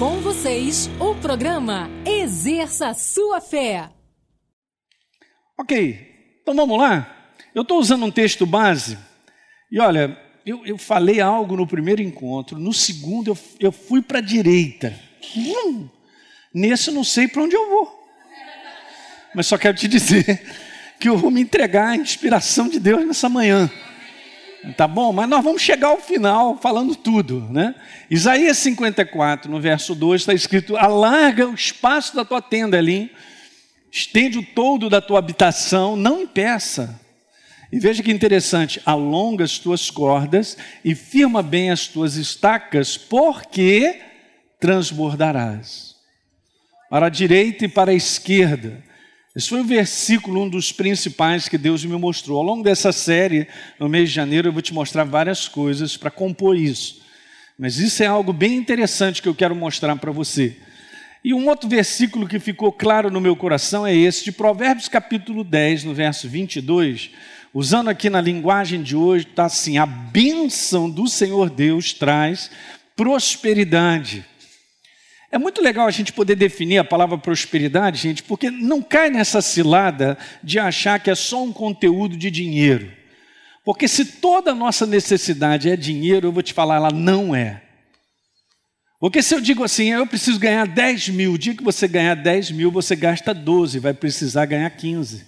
Com 0.00 0.18
vocês, 0.22 0.88
o 0.98 1.14
programa 1.14 1.90
Exerça 2.06 2.94
Sua 2.94 3.38
Fé. 3.38 3.90
Ok, 5.58 6.38
então 6.40 6.54
vamos 6.54 6.78
lá. 6.78 7.34
Eu 7.54 7.60
estou 7.60 7.78
usando 7.78 8.06
um 8.06 8.10
texto 8.10 8.46
base 8.46 8.96
e 9.70 9.78
olha, 9.78 10.18
eu, 10.46 10.64
eu, 10.64 10.78
falei 10.78 11.20
algo 11.20 11.54
no 11.54 11.66
primeiro 11.66 12.00
encontro, 12.00 12.58
no 12.58 12.72
segundo 12.72 13.28
eu, 13.28 13.38
eu 13.60 13.70
fui 13.70 14.00
para 14.00 14.20
a 14.20 14.22
direita. 14.22 14.98
Hum, 15.36 15.86
nesse 16.54 16.88
eu 16.88 16.94
não 16.94 17.04
sei 17.04 17.28
para 17.28 17.42
onde 17.42 17.54
eu 17.54 17.68
vou. 17.68 18.02
Mas 19.34 19.48
só 19.48 19.58
quero 19.58 19.76
te 19.76 19.86
dizer 19.86 20.42
que 20.98 21.10
eu 21.10 21.18
vou 21.18 21.30
me 21.30 21.42
entregar 21.42 21.88
à 21.88 21.96
inspiração 21.96 22.70
de 22.70 22.80
Deus 22.80 23.06
nessa 23.06 23.28
manhã. 23.28 23.70
Tá 24.76 24.86
bom? 24.86 25.12
Mas 25.12 25.28
nós 25.28 25.42
vamos 25.42 25.62
chegar 25.62 25.88
ao 25.88 26.00
final 26.00 26.58
falando 26.58 26.94
tudo, 26.94 27.48
né? 27.50 27.74
Isaías 28.10 28.58
54, 28.58 29.50
no 29.50 29.58
verso 29.58 29.94
2, 29.94 30.20
está 30.20 30.34
escrito: 30.34 30.76
Alarga 30.76 31.48
o 31.48 31.54
espaço 31.54 32.14
da 32.14 32.26
tua 32.26 32.42
tenda 32.42 32.76
ali, 32.76 33.10
estende 33.90 34.38
o 34.38 34.42
todo 34.42 34.90
da 34.90 35.00
tua 35.00 35.18
habitação, 35.18 35.96
não 35.96 36.22
impeça. 36.22 37.00
E 37.72 37.78
veja 37.78 38.02
que 38.02 38.12
interessante: 38.12 38.82
alonga 38.84 39.44
as 39.44 39.58
tuas 39.58 39.90
cordas 39.90 40.58
e 40.84 40.94
firma 40.94 41.42
bem 41.42 41.70
as 41.70 41.86
tuas 41.86 42.16
estacas, 42.16 42.98
porque 42.98 43.98
transbordarás. 44.58 45.96
Para 46.90 47.06
a 47.06 47.10
direita 47.10 47.64
e 47.64 47.68
para 47.68 47.92
a 47.92 47.94
esquerda 47.94 48.89
esse 49.36 49.48
foi 49.48 49.60
o 49.60 49.64
versículo, 49.64 50.42
um 50.42 50.48
dos 50.48 50.72
principais 50.72 51.48
que 51.48 51.56
Deus 51.56 51.84
me 51.84 51.96
mostrou. 51.96 52.38
Ao 52.38 52.44
longo 52.44 52.64
dessa 52.64 52.90
série, 52.90 53.46
no 53.78 53.88
mês 53.88 54.08
de 54.08 54.14
janeiro, 54.14 54.48
eu 54.48 54.52
vou 54.52 54.60
te 54.60 54.74
mostrar 54.74 55.04
várias 55.04 55.46
coisas 55.46 55.96
para 55.96 56.10
compor 56.10 56.56
isso. 56.56 57.00
Mas 57.56 57.78
isso 57.78 58.02
é 58.02 58.06
algo 58.06 58.32
bem 58.32 58.56
interessante 58.56 59.22
que 59.22 59.28
eu 59.28 59.34
quero 59.34 59.54
mostrar 59.54 59.94
para 59.96 60.10
você. 60.10 60.56
E 61.22 61.32
um 61.32 61.46
outro 61.48 61.68
versículo 61.68 62.26
que 62.26 62.40
ficou 62.40 62.72
claro 62.72 63.10
no 63.10 63.20
meu 63.20 63.36
coração 63.36 63.86
é 63.86 63.94
esse, 63.94 64.24
de 64.24 64.32
Provérbios 64.32 64.88
capítulo 64.88 65.44
10, 65.44 65.84
no 65.84 65.94
verso 65.94 66.28
22. 66.28 67.10
Usando 67.54 67.88
aqui 67.88 68.10
na 68.10 68.20
linguagem 68.20 68.82
de 68.82 68.96
hoje, 68.96 69.26
está 69.26 69.44
assim: 69.44 69.78
a 69.78 69.86
bênção 69.86 70.90
do 70.90 71.06
Senhor 71.06 71.50
Deus 71.50 71.92
traz 71.92 72.50
prosperidade. 72.96 74.24
É 75.32 75.38
muito 75.38 75.62
legal 75.62 75.86
a 75.86 75.90
gente 75.92 76.12
poder 76.12 76.34
definir 76.34 76.78
a 76.78 76.84
palavra 76.84 77.16
prosperidade, 77.16 78.00
gente, 78.00 78.22
porque 78.22 78.50
não 78.50 78.82
cai 78.82 79.10
nessa 79.10 79.40
cilada 79.40 80.18
de 80.42 80.58
achar 80.58 80.98
que 80.98 81.08
é 81.08 81.14
só 81.14 81.44
um 81.44 81.52
conteúdo 81.52 82.16
de 82.16 82.30
dinheiro. 82.30 82.90
Porque 83.64 83.86
se 83.86 84.04
toda 84.04 84.50
a 84.50 84.54
nossa 84.54 84.84
necessidade 84.86 85.70
é 85.70 85.76
dinheiro, 85.76 86.26
eu 86.26 86.32
vou 86.32 86.42
te 86.42 86.52
falar, 86.52 86.76
ela 86.76 86.90
não 86.90 87.34
é. 87.34 87.62
Porque 88.98 89.22
se 89.22 89.34
eu 89.34 89.40
digo 89.40 89.62
assim, 89.62 89.90
eu 89.90 90.06
preciso 90.06 90.38
ganhar 90.38 90.66
10 90.66 91.10
mil, 91.10 91.32
o 91.32 91.38
dia 91.38 91.54
que 91.54 91.62
você 91.62 91.86
ganhar 91.86 92.16
10 92.16 92.50
mil, 92.50 92.70
você 92.70 92.96
gasta 92.96 93.32
12, 93.32 93.78
vai 93.78 93.94
precisar 93.94 94.46
ganhar 94.46 94.68
15. 94.68 95.24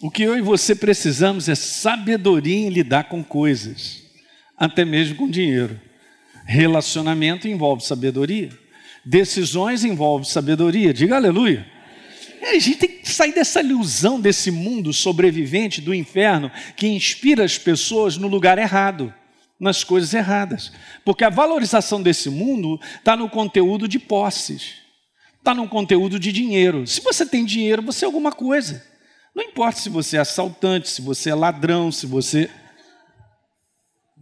O 0.00 0.10
que 0.10 0.22
eu 0.22 0.36
e 0.36 0.42
você 0.42 0.76
precisamos 0.76 1.48
é 1.48 1.54
sabedoria 1.54 2.54
em 2.54 2.68
lidar 2.68 3.08
com 3.08 3.24
coisas, 3.24 4.02
até 4.56 4.84
mesmo 4.84 5.16
com 5.16 5.28
dinheiro. 5.28 5.87
Relacionamento 6.50 7.46
envolve 7.46 7.84
sabedoria. 7.84 8.48
Decisões 9.04 9.84
envolve 9.84 10.26
sabedoria. 10.26 10.94
Diga 10.94 11.16
aleluia. 11.16 11.70
É, 12.40 12.56
a 12.56 12.58
gente 12.58 12.76
tem 12.76 12.88
que 12.88 13.10
sair 13.10 13.34
dessa 13.34 13.60
ilusão 13.60 14.18
desse 14.18 14.50
mundo 14.50 14.90
sobrevivente 14.90 15.82
do 15.82 15.94
inferno 15.94 16.50
que 16.74 16.86
inspira 16.86 17.44
as 17.44 17.58
pessoas 17.58 18.16
no 18.16 18.28
lugar 18.28 18.56
errado, 18.56 19.12
nas 19.60 19.84
coisas 19.84 20.14
erradas. 20.14 20.72
Porque 21.04 21.22
a 21.22 21.28
valorização 21.28 22.00
desse 22.00 22.30
mundo 22.30 22.80
está 22.96 23.14
no 23.14 23.28
conteúdo 23.28 23.86
de 23.86 23.98
posses, 23.98 24.76
está 25.36 25.52
no 25.52 25.68
conteúdo 25.68 26.18
de 26.18 26.32
dinheiro. 26.32 26.86
Se 26.86 27.02
você 27.02 27.26
tem 27.26 27.44
dinheiro, 27.44 27.82
você 27.82 28.06
é 28.06 28.06
alguma 28.06 28.32
coisa. 28.32 28.82
Não 29.34 29.44
importa 29.44 29.80
se 29.80 29.90
você 29.90 30.16
é 30.16 30.20
assaltante, 30.20 30.88
se 30.88 31.02
você 31.02 31.28
é 31.28 31.34
ladrão, 31.34 31.92
se 31.92 32.06
você. 32.06 32.48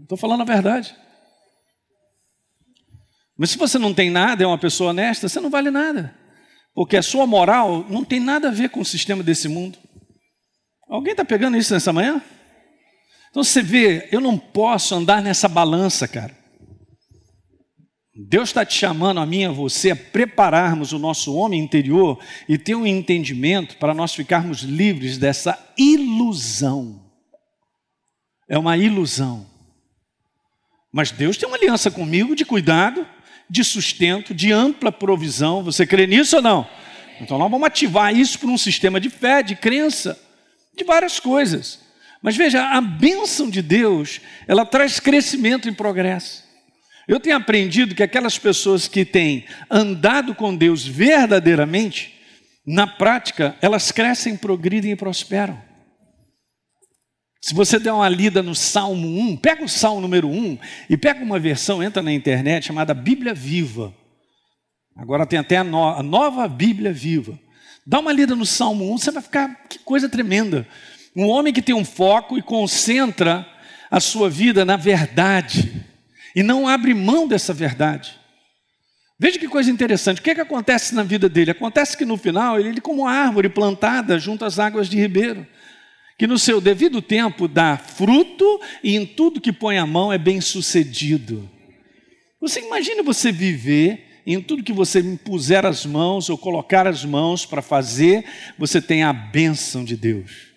Estou 0.03 0.19
falando 0.19 0.41
a 0.41 0.45
verdade. 0.45 0.93
Mas 3.39 3.51
se 3.51 3.59
você 3.59 3.79
não 3.79 3.93
tem 3.93 4.11
nada, 4.11 4.43
é 4.43 4.47
uma 4.47 4.59
pessoa 4.59 4.91
honesta, 4.91 5.29
você 5.29 5.41
não 5.41 5.51
vale 5.51 5.71
nada. 5.71 6.15
Porque 6.75 6.97
a 6.97 7.03
sua 7.03 7.27
moral 7.27 7.85
não 7.89 8.05
tem 8.05 8.21
nada 8.21 8.49
a 8.49 8.53
ver 8.53 8.71
com 8.71 8.81
o 8.81 8.85
sistema 8.85 9.23
desse 9.23 9.49
mundo. 9.49 9.79
Alguém 10.89 11.13
está 11.13 11.25
pegando 11.25 11.57
isso 11.57 11.73
nessa 11.73 11.93
manhã? 11.93 12.23
Então 13.31 13.43
você 13.45 13.63
vê, 13.63 14.09
eu 14.11 14.21
não 14.21 14.39
posso 14.39 14.95
andar 14.95 15.21
nessa 15.21 15.49
balança, 15.49 16.09
cara. 16.09 16.35
Deus 18.29 18.49
está 18.49 18.65
te 18.65 18.75
chamando 18.75 19.21
a 19.21 19.27
mim 19.27 19.45
a 19.45 19.53
você 19.53 19.91
a 19.91 19.97
prepararmos 19.97 20.93
o 20.93 20.99
nosso 20.99 21.35
homem 21.35 21.61
interior 21.61 22.19
e 22.49 22.57
ter 22.57 22.75
um 22.75 22.87
entendimento 22.87 23.77
para 23.77 23.93
nós 23.93 24.15
ficarmos 24.15 24.61
livres 24.61 25.19
dessa 25.19 25.59
ilusão. 25.77 27.05
É 28.49 28.59
uma 28.59 28.79
ilusão. 28.79 29.47
Mas 30.91 31.11
Deus 31.11 31.37
tem 31.37 31.47
uma 31.47 31.59
aliança 31.59 31.91
comigo 31.91 32.35
de 32.35 32.47
cuidado, 32.47 33.07
de 33.49 33.63
sustento, 33.65 34.35
de 34.35 34.53
ampla 34.53 34.91
provisão. 34.91 35.63
Você 35.63 35.87
crê 35.87 36.07
nisso 36.07 36.37
ou 36.37 36.43
não? 36.43 36.69
Então 37.21 37.39
nós 37.39 37.51
vamos 37.51 37.67
ativar 37.67 38.15
isso 38.15 38.39
por 38.39 38.51
um 38.51 38.59
sistema 38.59 39.01
de 39.01 39.09
fé, 39.09 39.43
de 39.43 39.55
crença, 39.57 40.19
de 40.77 40.85
várias 40.85 41.19
coisas. 41.19 41.81
Mas 42.23 42.37
veja, 42.37 42.71
a 42.71 42.81
bênção 42.81 43.49
de 43.49 43.63
Deus, 43.63 44.21
ela 44.47 44.65
traz 44.65 44.99
crescimento 44.99 45.69
e 45.69 45.73
progresso. 45.73 46.45
Eu 47.07 47.21
tenho 47.21 47.37
aprendido 47.37 47.95
que 47.95 48.03
aquelas 48.03 48.37
pessoas 48.37 48.89
que 48.89 49.05
têm 49.05 49.45
andado 49.71 50.35
com 50.35 50.55
Deus 50.55 50.85
verdadeiramente, 50.85 52.15
na 52.67 52.87
prática, 52.87 53.57
elas 53.63 53.93
crescem, 53.93 54.37
progridem 54.37 54.91
e 54.91 54.97
prosperam. 54.97 55.66
Se 57.41 57.55
você 57.55 57.79
der 57.79 57.93
uma 57.93 58.09
lida 58.09 58.43
no 58.43 58.55
Salmo 58.55 59.07
1, 59.07 59.37
pega 59.37 59.65
o 59.65 59.69
Salmo 59.69 60.01
número 60.01 60.29
1 60.29 60.59
e 60.91 60.97
pega 60.97 61.23
uma 61.23 61.39
versão, 61.39 61.83
entra 61.83 62.03
na 62.03 62.13
internet, 62.13 62.67
chamada 62.67 62.95
Bíblia 62.95 63.35
Viva. 63.35 63.95
Agora 64.97 65.27
tem 65.27 65.39
até 65.39 65.59
a, 65.59 65.65
no, 65.65 65.85
a 65.85 66.03
nova 66.03 66.49
Bíblia 66.49 66.93
Viva. 66.93 67.39
Dá 67.87 68.01
uma 68.01 68.13
lida 68.13 68.35
no 68.35 68.47
Salmo 68.47 68.93
1, 68.95 68.99
você 68.99 69.11
vai 69.11 69.23
ficar, 69.23 69.69
que 69.69 69.79
coisa 69.79 70.09
tremenda. 70.09 70.67
Um 71.15 71.29
homem 71.29 71.53
que 71.53 71.63
tem 71.63 71.75
um 71.75 71.85
foco 71.85 72.37
e 72.37 72.43
concentra 72.43 73.47
a 73.91 74.01
sua 74.01 74.29
vida 74.29 74.65
na 74.65 74.77
verdade 74.77 75.85
e 76.35 76.43
não 76.43 76.67
abre 76.67 76.93
mão 76.93 77.29
dessa 77.29 77.55
verdade. 77.55 78.19
Veja 79.19 79.39
que 79.39 79.49
coisa 79.49 79.71
interessante. 79.71 80.21
O 80.21 80.23
que, 80.23 80.31
é 80.31 80.35
que 80.35 80.41
acontece 80.41 80.95
na 80.95 81.03
vida 81.03 81.29
dele? 81.29 81.53
Acontece 81.53 81.97
que 81.97 82.05
no 82.05 82.19
final 82.19 82.61
ele 82.61 82.81
como 82.81 83.03
uma 83.03 83.13
árvore 83.13 83.49
plantada 83.49 84.19
junto 84.19 84.45
às 84.45 84.59
águas 84.59 84.89
de 84.89 84.99
ribeiro 84.99 85.47
que 86.19 86.27
no 86.27 86.39
seu 86.39 86.61
devido 86.61 87.03
tempo 87.03 87.47
dá 87.47 87.77
fruto 87.77 88.61
e 88.83 88.97
em 88.97 89.05
tudo 89.05 89.41
que 89.41 89.53
põe 89.53 89.77
a 89.77 89.87
mão 89.87 90.13
é 90.13 90.19
bem 90.19 90.41
sucedido. 90.41 91.49
Você 92.41 92.61
imagina 92.61 93.03
você 93.03 93.31
viver 93.31 94.23
em 94.27 94.41
tudo 94.41 94.63
que 94.63 94.73
você 94.73 95.01
impuser 95.01 95.65
as 95.65 95.87
mãos 95.87 96.29
ou 96.29 96.37
colocar 96.37 96.87
as 96.87 97.05
mãos 97.05 97.47
para 97.47 97.63
fazer, 97.63 98.25
você 98.59 98.81
tem 98.81 99.05
a 99.05 99.13
bênção 99.13 99.85
de 99.85 99.97
Deus. 99.97 100.49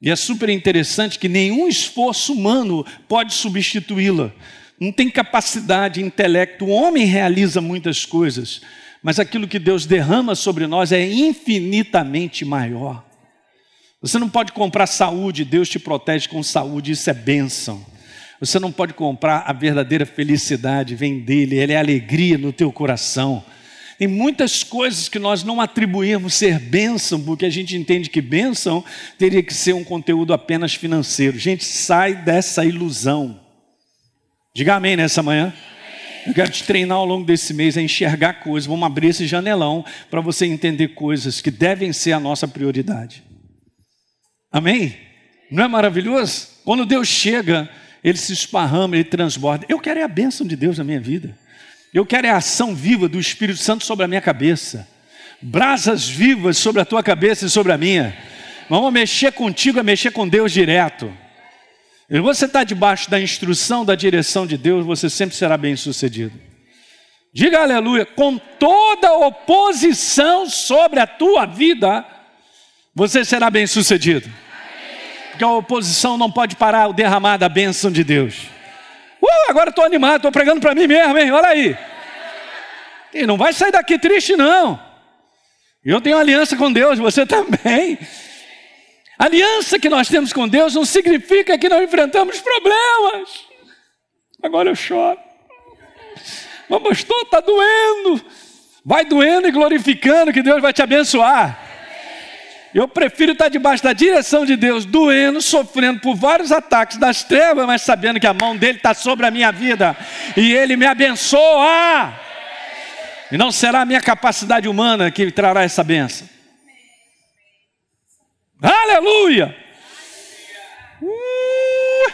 E 0.00 0.10
é 0.10 0.16
super 0.16 0.48
interessante 0.48 1.18
que 1.18 1.28
nenhum 1.28 1.68
esforço 1.68 2.32
humano 2.32 2.84
pode 3.06 3.34
substituí-la. 3.34 4.32
Não 4.80 4.90
tem 4.90 5.08
capacidade, 5.08 6.02
intelecto. 6.02 6.64
O 6.64 6.70
homem 6.70 7.04
realiza 7.04 7.60
muitas 7.60 8.04
coisas, 8.04 8.62
mas 9.02 9.20
aquilo 9.20 9.46
que 9.46 9.58
Deus 9.58 9.86
derrama 9.86 10.34
sobre 10.34 10.66
nós 10.66 10.90
é 10.90 11.06
infinitamente 11.06 12.44
maior. 12.44 13.11
Você 14.02 14.18
não 14.18 14.28
pode 14.28 14.50
comprar 14.50 14.88
saúde, 14.88 15.44
Deus 15.44 15.68
te 15.68 15.78
protege 15.78 16.28
com 16.28 16.42
saúde, 16.42 16.90
isso 16.90 17.08
é 17.08 17.14
bênção. 17.14 17.86
Você 18.40 18.58
não 18.58 18.72
pode 18.72 18.94
comprar 18.94 19.44
a 19.46 19.52
verdadeira 19.52 20.04
felicidade, 20.04 20.96
vem 20.96 21.20
dele, 21.20 21.56
ele 21.56 21.72
é 21.72 21.76
alegria 21.76 22.36
no 22.36 22.52
teu 22.52 22.72
coração. 22.72 23.44
Tem 23.96 24.08
muitas 24.08 24.64
coisas 24.64 25.08
que 25.08 25.20
nós 25.20 25.44
não 25.44 25.60
atribuímos 25.60 26.34
ser 26.34 26.58
bênção, 26.58 27.22
porque 27.22 27.46
a 27.46 27.50
gente 27.50 27.76
entende 27.76 28.10
que 28.10 28.20
bênção 28.20 28.84
teria 29.16 29.40
que 29.40 29.54
ser 29.54 29.74
um 29.74 29.84
conteúdo 29.84 30.34
apenas 30.34 30.74
financeiro. 30.74 31.38
Gente, 31.38 31.64
sai 31.64 32.16
dessa 32.16 32.64
ilusão. 32.64 33.38
Diga 34.52 34.74
amém 34.74 34.96
nessa 34.96 35.22
manhã. 35.22 35.54
Eu 36.26 36.34
quero 36.34 36.50
te 36.50 36.64
treinar 36.64 36.98
ao 36.98 37.06
longo 37.06 37.24
desse 37.24 37.54
mês 37.54 37.78
a 37.78 37.82
enxergar 37.82 38.34
coisas. 38.40 38.66
Vamos 38.66 38.84
abrir 38.84 39.10
esse 39.10 39.28
janelão 39.28 39.84
para 40.10 40.20
você 40.20 40.44
entender 40.44 40.88
coisas 40.88 41.40
que 41.40 41.52
devem 41.52 41.92
ser 41.92 42.10
a 42.10 42.18
nossa 42.18 42.48
prioridade. 42.48 43.22
Amém? 44.52 44.96
Não 45.50 45.64
é 45.64 45.68
maravilhoso? 45.68 46.48
Quando 46.64 46.84
Deus 46.84 47.08
chega, 47.08 47.68
ele 48.04 48.18
se 48.18 48.32
esparrama, 48.32 48.96
ele 48.96 49.04
transborda. 49.04 49.64
Eu 49.68 49.80
quero 49.80 50.00
é 50.00 50.02
a 50.02 50.08
bênção 50.08 50.46
de 50.46 50.54
Deus 50.56 50.78
na 50.78 50.84
minha 50.84 51.00
vida. 51.00 51.36
Eu 51.92 52.04
quero 52.04 52.26
é 52.26 52.30
a 52.30 52.36
ação 52.36 52.74
viva 52.74 53.08
do 53.08 53.18
Espírito 53.18 53.58
Santo 53.58 53.84
sobre 53.84 54.04
a 54.04 54.08
minha 54.08 54.20
cabeça. 54.20 54.88
Brasas 55.40 56.08
vivas 56.08 56.58
sobre 56.58 56.80
a 56.80 56.84
tua 56.84 57.02
cabeça 57.02 57.46
e 57.46 57.50
sobre 57.50 57.72
a 57.72 57.78
minha. 57.78 58.16
Vamos 58.68 58.92
mexer 58.92 59.32
contigo, 59.32 59.78
é 59.78 59.82
mexer 59.82 60.10
com 60.10 60.28
Deus 60.28 60.52
direto. 60.52 61.12
Você 62.08 62.44
está 62.44 62.62
debaixo 62.62 63.10
da 63.10 63.20
instrução, 63.20 63.84
da 63.84 63.94
direção 63.94 64.46
de 64.46 64.56
Deus, 64.58 64.84
você 64.84 65.08
sempre 65.08 65.34
será 65.34 65.56
bem 65.56 65.76
sucedido. 65.76 66.38
Diga 67.32 67.62
aleluia. 67.62 68.04
Com 68.04 68.36
toda 68.36 69.14
oposição 69.14 70.48
sobre 70.48 71.00
a 71.00 71.06
tua 71.06 71.46
vida, 71.46 72.04
você 72.94 73.24
será 73.24 73.50
bem 73.50 73.66
sucedido. 73.66 74.30
Porque 75.32 75.44
a 75.44 75.48
oposição 75.48 76.18
não 76.18 76.30
pode 76.30 76.56
parar 76.56 76.88
o 76.88 76.92
derramar 76.92 77.38
da 77.38 77.48
bênção 77.48 77.90
de 77.90 78.04
Deus. 78.04 78.44
Uh, 79.20 79.50
agora 79.50 79.70
estou 79.70 79.84
animado, 79.84 80.16
estou 80.16 80.30
pregando 80.30 80.60
para 80.60 80.74
mim 80.74 80.86
mesmo, 80.86 81.18
hein? 81.18 81.30
Olha 81.32 81.48
aí. 81.48 81.76
E 83.14 83.26
não 83.26 83.38
vai 83.38 83.52
sair 83.54 83.72
daqui 83.72 83.98
triste, 83.98 84.36
não. 84.36 84.78
Eu 85.82 86.00
tenho 86.02 86.18
aliança 86.18 86.54
com 86.54 86.70
Deus, 86.70 86.98
você 86.98 87.24
também. 87.26 87.98
aliança 89.18 89.78
que 89.78 89.88
nós 89.88 90.06
temos 90.06 90.34
com 90.34 90.46
Deus 90.46 90.74
não 90.74 90.84
significa 90.84 91.56
que 91.56 91.68
não 91.68 91.82
enfrentamos 91.82 92.38
problemas. 92.40 93.46
Agora 94.42 94.68
eu 94.68 94.74
choro. 94.76 95.18
Mas, 96.68 96.82
pastor, 96.82 97.22
está 97.22 97.40
doendo. 97.40 98.22
Vai 98.84 99.06
doendo 99.06 99.48
e 99.48 99.50
glorificando 99.50 100.32
que 100.32 100.42
Deus 100.42 100.60
vai 100.60 100.74
te 100.74 100.82
abençoar. 100.82 101.71
Eu 102.74 102.88
prefiro 102.88 103.32
estar 103.32 103.48
debaixo 103.48 103.84
da 103.84 103.92
direção 103.92 104.46
de 104.46 104.56
Deus, 104.56 104.86
doendo, 104.86 105.42
sofrendo 105.42 106.00
por 106.00 106.16
vários 106.16 106.50
ataques 106.50 106.96
das 106.96 107.22
trevas, 107.22 107.66
mas 107.66 107.82
sabendo 107.82 108.18
que 108.18 108.26
a 108.26 108.32
mão 108.32 108.56
dele 108.56 108.78
está 108.78 108.94
sobre 108.94 109.26
a 109.26 109.30
minha 109.30 109.52
vida 109.52 109.94
e 110.36 110.54
ele 110.54 110.76
me 110.76 110.86
abençoa. 110.86 112.18
E 113.30 113.36
não 113.36 113.52
será 113.52 113.82
a 113.82 113.84
minha 113.84 114.00
capacidade 114.00 114.68
humana 114.68 115.10
que 115.10 115.30
trará 115.30 115.62
essa 115.62 115.84
benção. 115.84 116.26
Aleluia! 118.62 119.54
Uh! 121.02 122.12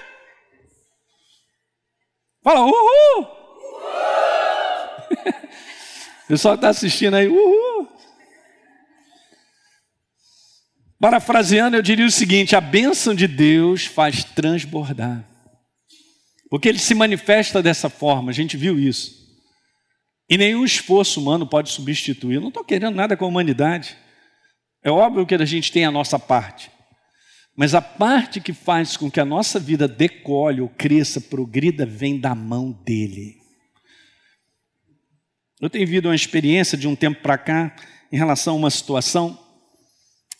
Fala, 2.42 2.60
uhul! 2.60 2.72
uhul. 2.72 3.28
o 6.24 6.28
pessoal 6.28 6.54
está 6.54 6.70
assistindo 6.70 7.14
aí, 7.14 7.28
uhul! 7.28 7.97
Parafraseando, 11.00 11.76
eu 11.76 11.82
diria 11.82 12.06
o 12.06 12.10
seguinte: 12.10 12.56
a 12.56 12.60
bênção 12.60 13.14
de 13.14 13.26
Deus 13.28 13.86
faz 13.86 14.24
transbordar. 14.24 15.24
Porque 16.50 16.68
ele 16.68 16.78
se 16.78 16.94
manifesta 16.94 17.62
dessa 17.62 17.88
forma, 17.88 18.30
a 18.30 18.34
gente 18.34 18.56
viu 18.56 18.78
isso. 18.78 19.18
E 20.28 20.36
nenhum 20.36 20.64
esforço 20.64 21.20
humano 21.20 21.46
pode 21.46 21.70
substituir. 21.70 22.34
Eu 22.34 22.40
não 22.40 22.48
estou 22.48 22.64
querendo 22.64 22.94
nada 22.94 23.16
com 23.16 23.24
a 23.24 23.28
humanidade. 23.28 23.96
É 24.82 24.90
óbvio 24.90 25.26
que 25.26 25.34
a 25.34 25.44
gente 25.44 25.72
tem 25.72 25.84
a 25.84 25.90
nossa 25.90 26.18
parte. 26.18 26.70
Mas 27.56 27.74
a 27.74 27.82
parte 27.82 28.40
que 28.40 28.52
faz 28.52 28.96
com 28.96 29.10
que 29.10 29.18
a 29.18 29.24
nossa 29.24 29.58
vida 29.58 29.88
decole 29.88 30.60
ou 30.60 30.68
cresça, 30.68 31.20
progrida, 31.20 31.84
vem 31.84 32.18
da 32.18 32.34
mão 32.34 32.72
dele. 32.84 33.36
Eu 35.60 35.68
tenho 35.68 35.86
vivido 35.86 36.08
uma 36.08 36.14
experiência 36.14 36.78
de 36.78 36.86
um 36.86 36.94
tempo 36.94 37.20
para 37.20 37.36
cá 37.36 37.74
em 38.12 38.16
relação 38.16 38.54
a 38.54 38.58
uma 38.58 38.70
situação 38.70 39.36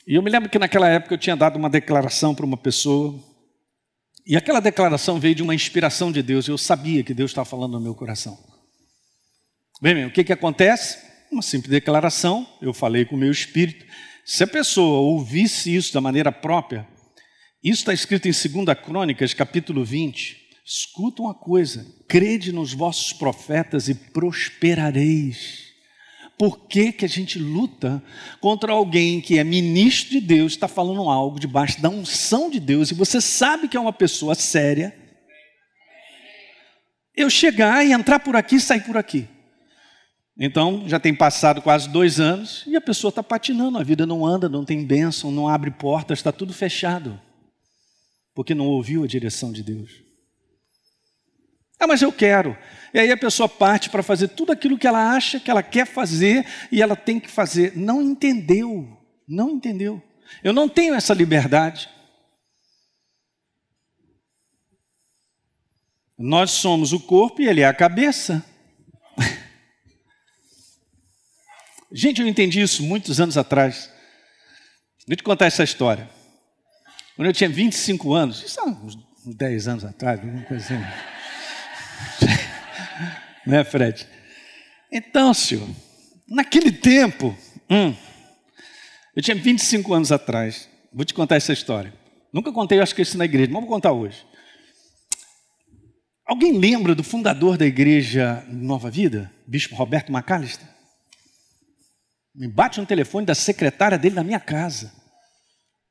e 0.08 0.14
eu 0.14 0.22
me 0.22 0.30
lembro 0.30 0.48
que 0.48 0.58
naquela 0.58 0.88
época 0.88 1.12
eu 1.12 1.18
tinha 1.18 1.36
dado 1.36 1.56
uma 1.56 1.68
declaração 1.68 2.34
para 2.34 2.46
uma 2.46 2.56
pessoa, 2.56 3.22
e 4.26 4.38
aquela 4.38 4.58
declaração 4.58 5.20
veio 5.20 5.34
de 5.34 5.42
uma 5.42 5.54
inspiração 5.54 6.10
de 6.10 6.22
Deus, 6.22 6.48
eu 6.48 6.56
sabia 6.56 7.04
que 7.04 7.12
Deus 7.12 7.30
estava 7.30 7.44
falando 7.44 7.72
no 7.72 7.80
meu 7.80 7.94
coração. 7.94 8.38
Bem, 9.82 9.94
bem, 9.94 10.06
o 10.06 10.10
que, 10.10 10.24
que 10.24 10.32
acontece? 10.32 10.98
Uma 11.30 11.42
simples 11.42 11.70
declaração, 11.70 12.48
eu 12.62 12.72
falei 12.72 13.04
com 13.04 13.16
o 13.16 13.18
meu 13.18 13.30
espírito. 13.30 13.84
Se 14.24 14.42
a 14.42 14.46
pessoa 14.46 14.98
ouvisse 15.00 15.76
isso 15.76 15.92
da 15.92 16.00
maneira 16.00 16.32
própria, 16.32 16.88
isso 17.62 17.80
está 17.80 17.92
escrito 17.92 18.28
em 18.28 18.64
2 18.64 18.78
Crônicas, 18.82 19.34
capítulo 19.34 19.84
20. 19.84 20.38
Escuta 20.64 21.20
uma 21.20 21.34
coisa: 21.34 21.86
crede 22.08 22.50
nos 22.50 22.72
vossos 22.72 23.12
profetas 23.12 23.90
e 23.90 23.94
prosperareis. 23.94 25.67
Por 26.38 26.68
que, 26.68 26.92
que 26.92 27.04
a 27.04 27.08
gente 27.08 27.38
luta 27.38 28.00
contra 28.40 28.72
alguém 28.72 29.20
que 29.20 29.38
é 29.38 29.44
ministro 29.44 30.12
de 30.12 30.20
Deus, 30.20 30.52
está 30.52 30.68
falando 30.68 31.10
algo 31.10 31.40
debaixo 31.40 31.82
da 31.82 31.88
unção 31.88 32.48
de 32.48 32.60
Deus, 32.60 32.90
e 32.90 32.94
você 32.94 33.20
sabe 33.20 33.66
que 33.66 33.76
é 33.76 33.80
uma 33.80 33.92
pessoa 33.92 34.36
séria? 34.36 34.96
Eu 37.16 37.28
chegar 37.28 37.84
e 37.84 37.92
entrar 37.92 38.20
por 38.20 38.36
aqui 38.36 38.54
e 38.54 38.60
sair 38.60 38.82
por 38.82 38.96
aqui. 38.96 39.26
Então, 40.38 40.84
já 40.86 41.00
tem 41.00 41.12
passado 41.12 41.60
quase 41.60 41.88
dois 41.88 42.20
anos 42.20 42.62
e 42.68 42.76
a 42.76 42.80
pessoa 42.80 43.08
está 43.08 43.24
patinando, 43.24 43.76
a 43.76 43.82
vida 43.82 44.06
não 44.06 44.24
anda, 44.24 44.48
não 44.48 44.64
tem 44.64 44.86
bênção, 44.86 45.32
não 45.32 45.48
abre 45.48 45.72
portas, 45.72 46.20
está 46.20 46.30
tudo 46.30 46.52
fechado. 46.52 47.20
Porque 48.32 48.54
não 48.54 48.66
ouviu 48.66 49.02
a 49.02 49.08
direção 49.08 49.50
de 49.50 49.64
Deus. 49.64 49.90
Ah, 51.80 51.88
mas 51.88 52.02
eu 52.02 52.12
quero. 52.12 52.56
E 52.92 52.98
aí 52.98 53.10
a 53.10 53.16
pessoa 53.16 53.48
parte 53.48 53.90
para 53.90 54.02
fazer 54.02 54.28
tudo 54.28 54.52
aquilo 54.52 54.78
que 54.78 54.86
ela 54.86 55.12
acha 55.12 55.38
que 55.38 55.50
ela 55.50 55.62
quer 55.62 55.86
fazer 55.86 56.46
e 56.72 56.82
ela 56.82 56.96
tem 56.96 57.20
que 57.20 57.30
fazer. 57.30 57.76
Não 57.76 58.02
entendeu. 58.02 58.96
Não 59.26 59.50
entendeu. 59.50 60.02
Eu 60.42 60.52
não 60.52 60.68
tenho 60.68 60.94
essa 60.94 61.14
liberdade. 61.14 61.88
Nós 66.18 66.50
somos 66.50 66.92
o 66.92 67.00
corpo 67.00 67.40
e 67.40 67.46
ele 67.46 67.60
é 67.60 67.66
a 67.66 67.74
cabeça. 67.74 68.44
Gente, 71.92 72.20
eu 72.20 72.26
entendi 72.26 72.60
isso 72.60 72.82
muitos 72.82 73.20
anos 73.20 73.36
atrás. 73.36 73.90
Deixa 74.98 75.10
eu 75.10 75.16
te 75.16 75.22
contar 75.22 75.46
essa 75.46 75.62
história. 75.62 76.10
Quando 77.14 77.28
eu 77.28 77.32
tinha 77.32 77.48
25 77.48 78.14
anos, 78.14 78.42
isso 78.42 78.60
há 78.60 78.64
uns 78.64 78.98
10 79.26 79.68
anos 79.68 79.84
atrás, 79.84 80.20
alguma 80.20 80.42
coisa 80.44 80.64
assim 80.64 80.82
né, 83.48 83.64
Fred? 83.64 84.06
Então, 84.92 85.32
senhor, 85.32 85.68
naquele 86.28 86.70
tempo, 86.70 87.36
hum, 87.70 87.94
eu 89.16 89.22
tinha 89.22 89.34
25 89.34 89.92
anos 89.94 90.12
atrás, 90.12 90.68
vou 90.92 91.04
te 91.04 91.14
contar 91.14 91.36
essa 91.36 91.52
história. 91.52 91.92
Nunca 92.32 92.52
contei, 92.52 92.78
acho 92.78 92.94
que 92.94 93.02
isso 93.02 93.16
na 93.16 93.24
igreja, 93.24 93.50
mas 93.50 93.62
vou 93.62 93.70
contar 93.70 93.92
hoje. 93.92 94.24
Alguém 96.26 96.58
lembra 96.58 96.94
do 96.94 97.02
fundador 97.02 97.56
da 97.56 97.64
igreja 97.64 98.44
Nova 98.48 98.90
Vida, 98.90 99.32
Bispo 99.46 99.74
Roberto 99.74 100.12
Macalister? 100.12 100.68
Me 102.34 102.46
bate 102.46 102.78
no 102.78 102.86
telefone 102.86 103.24
da 103.24 103.34
secretária 103.34 103.98
dele 103.98 104.14
na 104.14 104.22
minha 104.22 104.38
casa. 104.38 104.92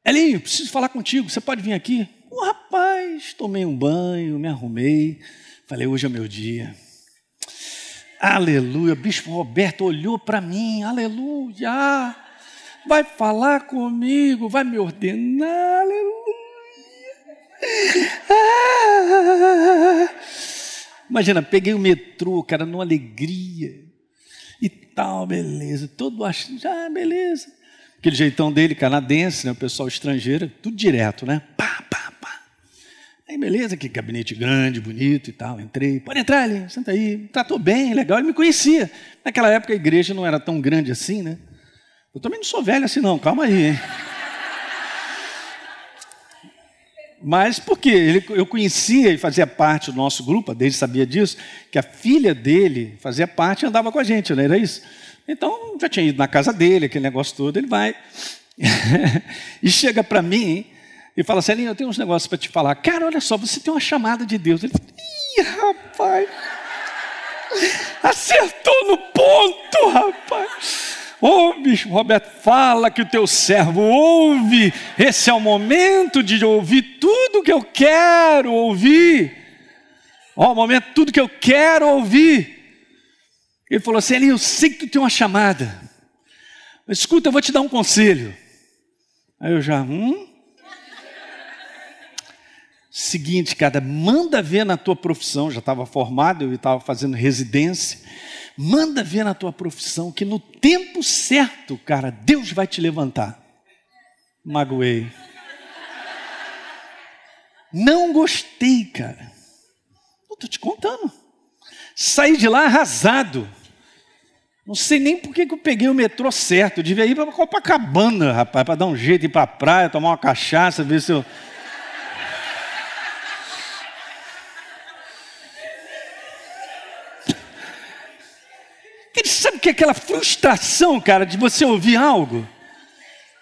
Elinho, 0.05 0.39
preciso 0.39 0.71
falar 0.71 0.89
contigo, 0.89 1.29
você 1.29 1.41
pode 1.41 1.61
vir 1.61 1.73
aqui? 1.73 2.07
Oh, 2.29 2.45
rapaz, 2.45 3.33
tomei 3.33 3.65
um 3.65 3.75
banho, 3.75 4.37
me 4.37 4.47
arrumei, 4.47 5.19
falei, 5.67 5.87
hoje 5.87 6.05
é 6.05 6.09
meu 6.09 6.27
dia. 6.27 6.73
Aleluia. 8.19 8.95
Bispo 8.95 9.31
Roberto 9.31 9.85
olhou 9.85 10.17
para 10.17 10.41
mim. 10.41 10.83
Aleluia. 10.83 12.15
Vai 12.87 13.03
falar 13.03 13.61
comigo, 13.61 14.49
vai 14.49 14.63
me 14.63 14.79
ordenar. 14.79 15.81
Aleluia. 15.81 16.37
Imagina, 21.09 21.41
peguei 21.41 21.73
o 21.73 21.79
metrô, 21.79 22.43
cara, 22.43 22.65
numa 22.65 22.83
alegria. 22.83 23.83
E 24.61 24.69
tal, 24.69 25.25
beleza. 25.27 25.87
Todo 25.87 26.23
achando, 26.23 26.65
ah, 26.65 26.89
beleza. 26.89 27.47
Aquele 27.99 28.15
jeitão 28.15 28.51
dele, 28.51 28.75
canadense, 28.75 29.45
né? 29.45 29.51
O 29.51 29.55
pessoal 29.55 29.87
estrangeiro, 29.87 30.49
tudo 30.61 30.75
direto, 30.75 31.25
né? 31.25 31.41
Pá, 31.55 31.83
pá, 31.89 32.06
Aí, 33.29 33.37
beleza, 33.37 33.75
que 33.75 33.89
gabinete 33.89 34.33
grande, 34.33 34.79
bonito 34.79 35.29
e 35.29 35.33
tal. 35.33 35.59
Entrei, 35.59 35.99
pode 35.99 36.19
entrar 36.19 36.43
ali, 36.43 36.69
senta 36.69 36.91
aí. 36.91 37.27
Tratou 37.27 37.59
bem, 37.59 37.93
legal, 37.93 38.19
ele 38.19 38.27
me 38.27 38.33
conhecia. 38.33 38.89
Naquela 39.23 39.49
época 39.49 39.73
a 39.73 39.75
igreja 39.75 40.13
não 40.13 40.25
era 40.25 40.39
tão 40.39 40.61
grande 40.61 40.93
assim, 40.93 41.21
né? 41.21 41.37
Eu 42.15 42.21
também 42.21 42.39
não 42.39 42.45
sou 42.45 42.63
velho 42.63 42.85
assim, 42.85 43.01
não, 43.01 43.19
calma 43.19 43.43
aí, 43.43 43.65
hein? 43.67 43.79
Mas 47.21 47.59
por 47.59 47.77
quê? 47.77 47.89
Ele, 47.89 48.25
eu 48.29 48.45
conhecia 48.45 49.11
e 49.11 49.17
fazia 49.17 49.45
parte 49.45 49.91
do 49.91 49.97
nosso 49.97 50.23
grupo, 50.23 50.55
desde 50.55 50.77
sabia 50.77 51.05
disso, 51.05 51.35
que 51.69 51.77
a 51.77 51.83
filha 51.83 52.33
dele 52.33 52.95
fazia 53.01 53.27
parte 53.27 53.63
e 53.63 53.65
andava 53.65 53.91
com 53.91 53.99
a 53.99 54.03
gente, 54.05 54.33
não 54.33 54.41
era 54.41 54.57
isso? 54.57 54.81
Então, 55.27 55.75
já 55.81 55.89
tinha 55.89 56.05
ido 56.05 56.17
na 56.17 56.29
casa 56.29 56.53
dele, 56.53 56.85
aquele 56.85 57.03
negócio 57.03 57.35
todo, 57.35 57.57
ele 57.57 57.67
vai. 57.67 57.93
e 59.61 59.69
chega 59.69 60.01
para 60.01 60.21
mim 60.21 60.65
e 61.17 61.23
fala 61.23 61.39
assim: 61.39 61.63
eu 61.63 61.73
tenho 61.73 61.89
uns 61.89 61.97
negócios 61.97 62.27
para 62.27 62.37
te 62.37 62.47
falar. 62.47 62.75
Cara, 62.75 63.07
olha 63.07 63.19
só, 63.19 63.35
você 63.35 63.59
tem 63.59 63.73
uma 63.73 63.79
chamada 63.79 64.23
de 64.23 64.37
Deus. 64.37 64.63
Ele 64.63 64.71
fala: 64.71 64.85
ih, 64.95 65.41
rapaz, 65.41 66.29
acertou 68.03 68.87
no 68.87 68.97
ponto, 68.97 69.89
rapaz. 69.89 70.95
Ô 71.19 71.49
oh, 71.49 71.53
bicho, 71.59 71.89
Roberto, 71.89 72.29
fala 72.41 72.91
que 72.91 73.01
o 73.01 73.09
teu 73.09 73.25
servo 73.25 73.81
ouve. 73.81 74.71
Esse 74.99 75.31
é 75.31 75.33
o 75.33 75.39
momento 75.39 76.21
de 76.21 76.45
ouvir 76.45 76.83
tudo 76.99 77.41
que 77.41 77.51
eu 77.51 77.63
quero 77.63 78.53
ouvir. 78.53 79.35
Ó, 80.35 80.49
oh, 80.49 80.51
o 80.51 80.55
momento, 80.55 80.93
tudo 80.93 81.11
que 81.11 81.19
eu 81.19 81.27
quero 81.27 81.87
ouvir. 81.87 82.55
Ele 83.71 83.79
falou 83.79 83.97
assim: 83.97 84.23
eu 84.23 84.37
sei 84.37 84.69
que 84.69 84.85
tu 84.85 84.91
tem 84.91 85.01
uma 85.01 85.09
chamada. 85.09 85.81
Escuta, 86.87 87.27
eu 87.27 87.31
vou 87.31 87.41
te 87.41 87.51
dar 87.51 87.61
um 87.61 87.67
conselho. 87.67 88.37
Aí 89.39 89.51
eu 89.51 89.61
já, 89.61 89.81
hum? 89.81 90.36
Seguinte, 92.99 93.55
cara, 93.55 93.79
manda 93.79 94.41
ver 94.41 94.65
na 94.65 94.75
tua 94.75 94.95
profissão, 94.95 95.51
já 95.51 95.59
estava 95.59 95.85
formado, 95.85 96.45
eu 96.45 96.53
estava 96.55 96.79
fazendo 96.79 97.15
residência. 97.15 97.99
Manda 98.57 99.03
ver 99.03 99.23
na 99.23 99.35
tua 99.35 99.53
profissão 99.53 100.11
que 100.11 100.25
no 100.25 100.39
tempo 100.39 101.03
certo, 101.03 101.77
cara, 101.85 102.09
Deus 102.09 102.51
vai 102.51 102.65
te 102.65 102.81
levantar. 102.81 103.39
Magoei. 104.43 105.11
Não 107.71 108.11
gostei, 108.11 108.85
cara. 108.85 109.31
Estou 110.33 110.49
te 110.49 110.57
contando. 110.57 111.11
Saí 111.95 112.35
de 112.35 112.49
lá 112.49 112.63
arrasado. 112.63 113.47
Não 114.65 114.73
sei 114.73 114.99
nem 114.99 115.19
por 115.19 115.35
que 115.35 115.43
eu 115.43 115.57
peguei 115.59 115.87
o 115.87 115.93
metrô 115.93 116.31
certo. 116.31 116.79
Eu 116.79 116.83
devia 116.83 117.05
ir 117.05 117.13
para 117.13 117.31
Copacabana, 117.31 118.33
rapaz, 118.33 118.65
para 118.65 118.73
dar 118.73 118.87
um 118.87 118.95
jeito, 118.95 119.27
ir 119.27 119.29
para 119.29 119.43
a 119.43 119.47
praia, 119.47 119.87
tomar 119.87 120.09
uma 120.09 120.17
cachaça, 120.17 120.83
ver 120.83 120.99
se 120.99 121.11
eu. 121.11 121.23
Ele 129.17 129.27
sabe 129.27 129.55
que 129.67 129.71
aquela 129.71 129.93
frustração, 129.93 130.99
cara, 131.01 131.25
de 131.25 131.37
você 131.37 131.65
ouvir 131.65 131.97
algo? 131.97 132.47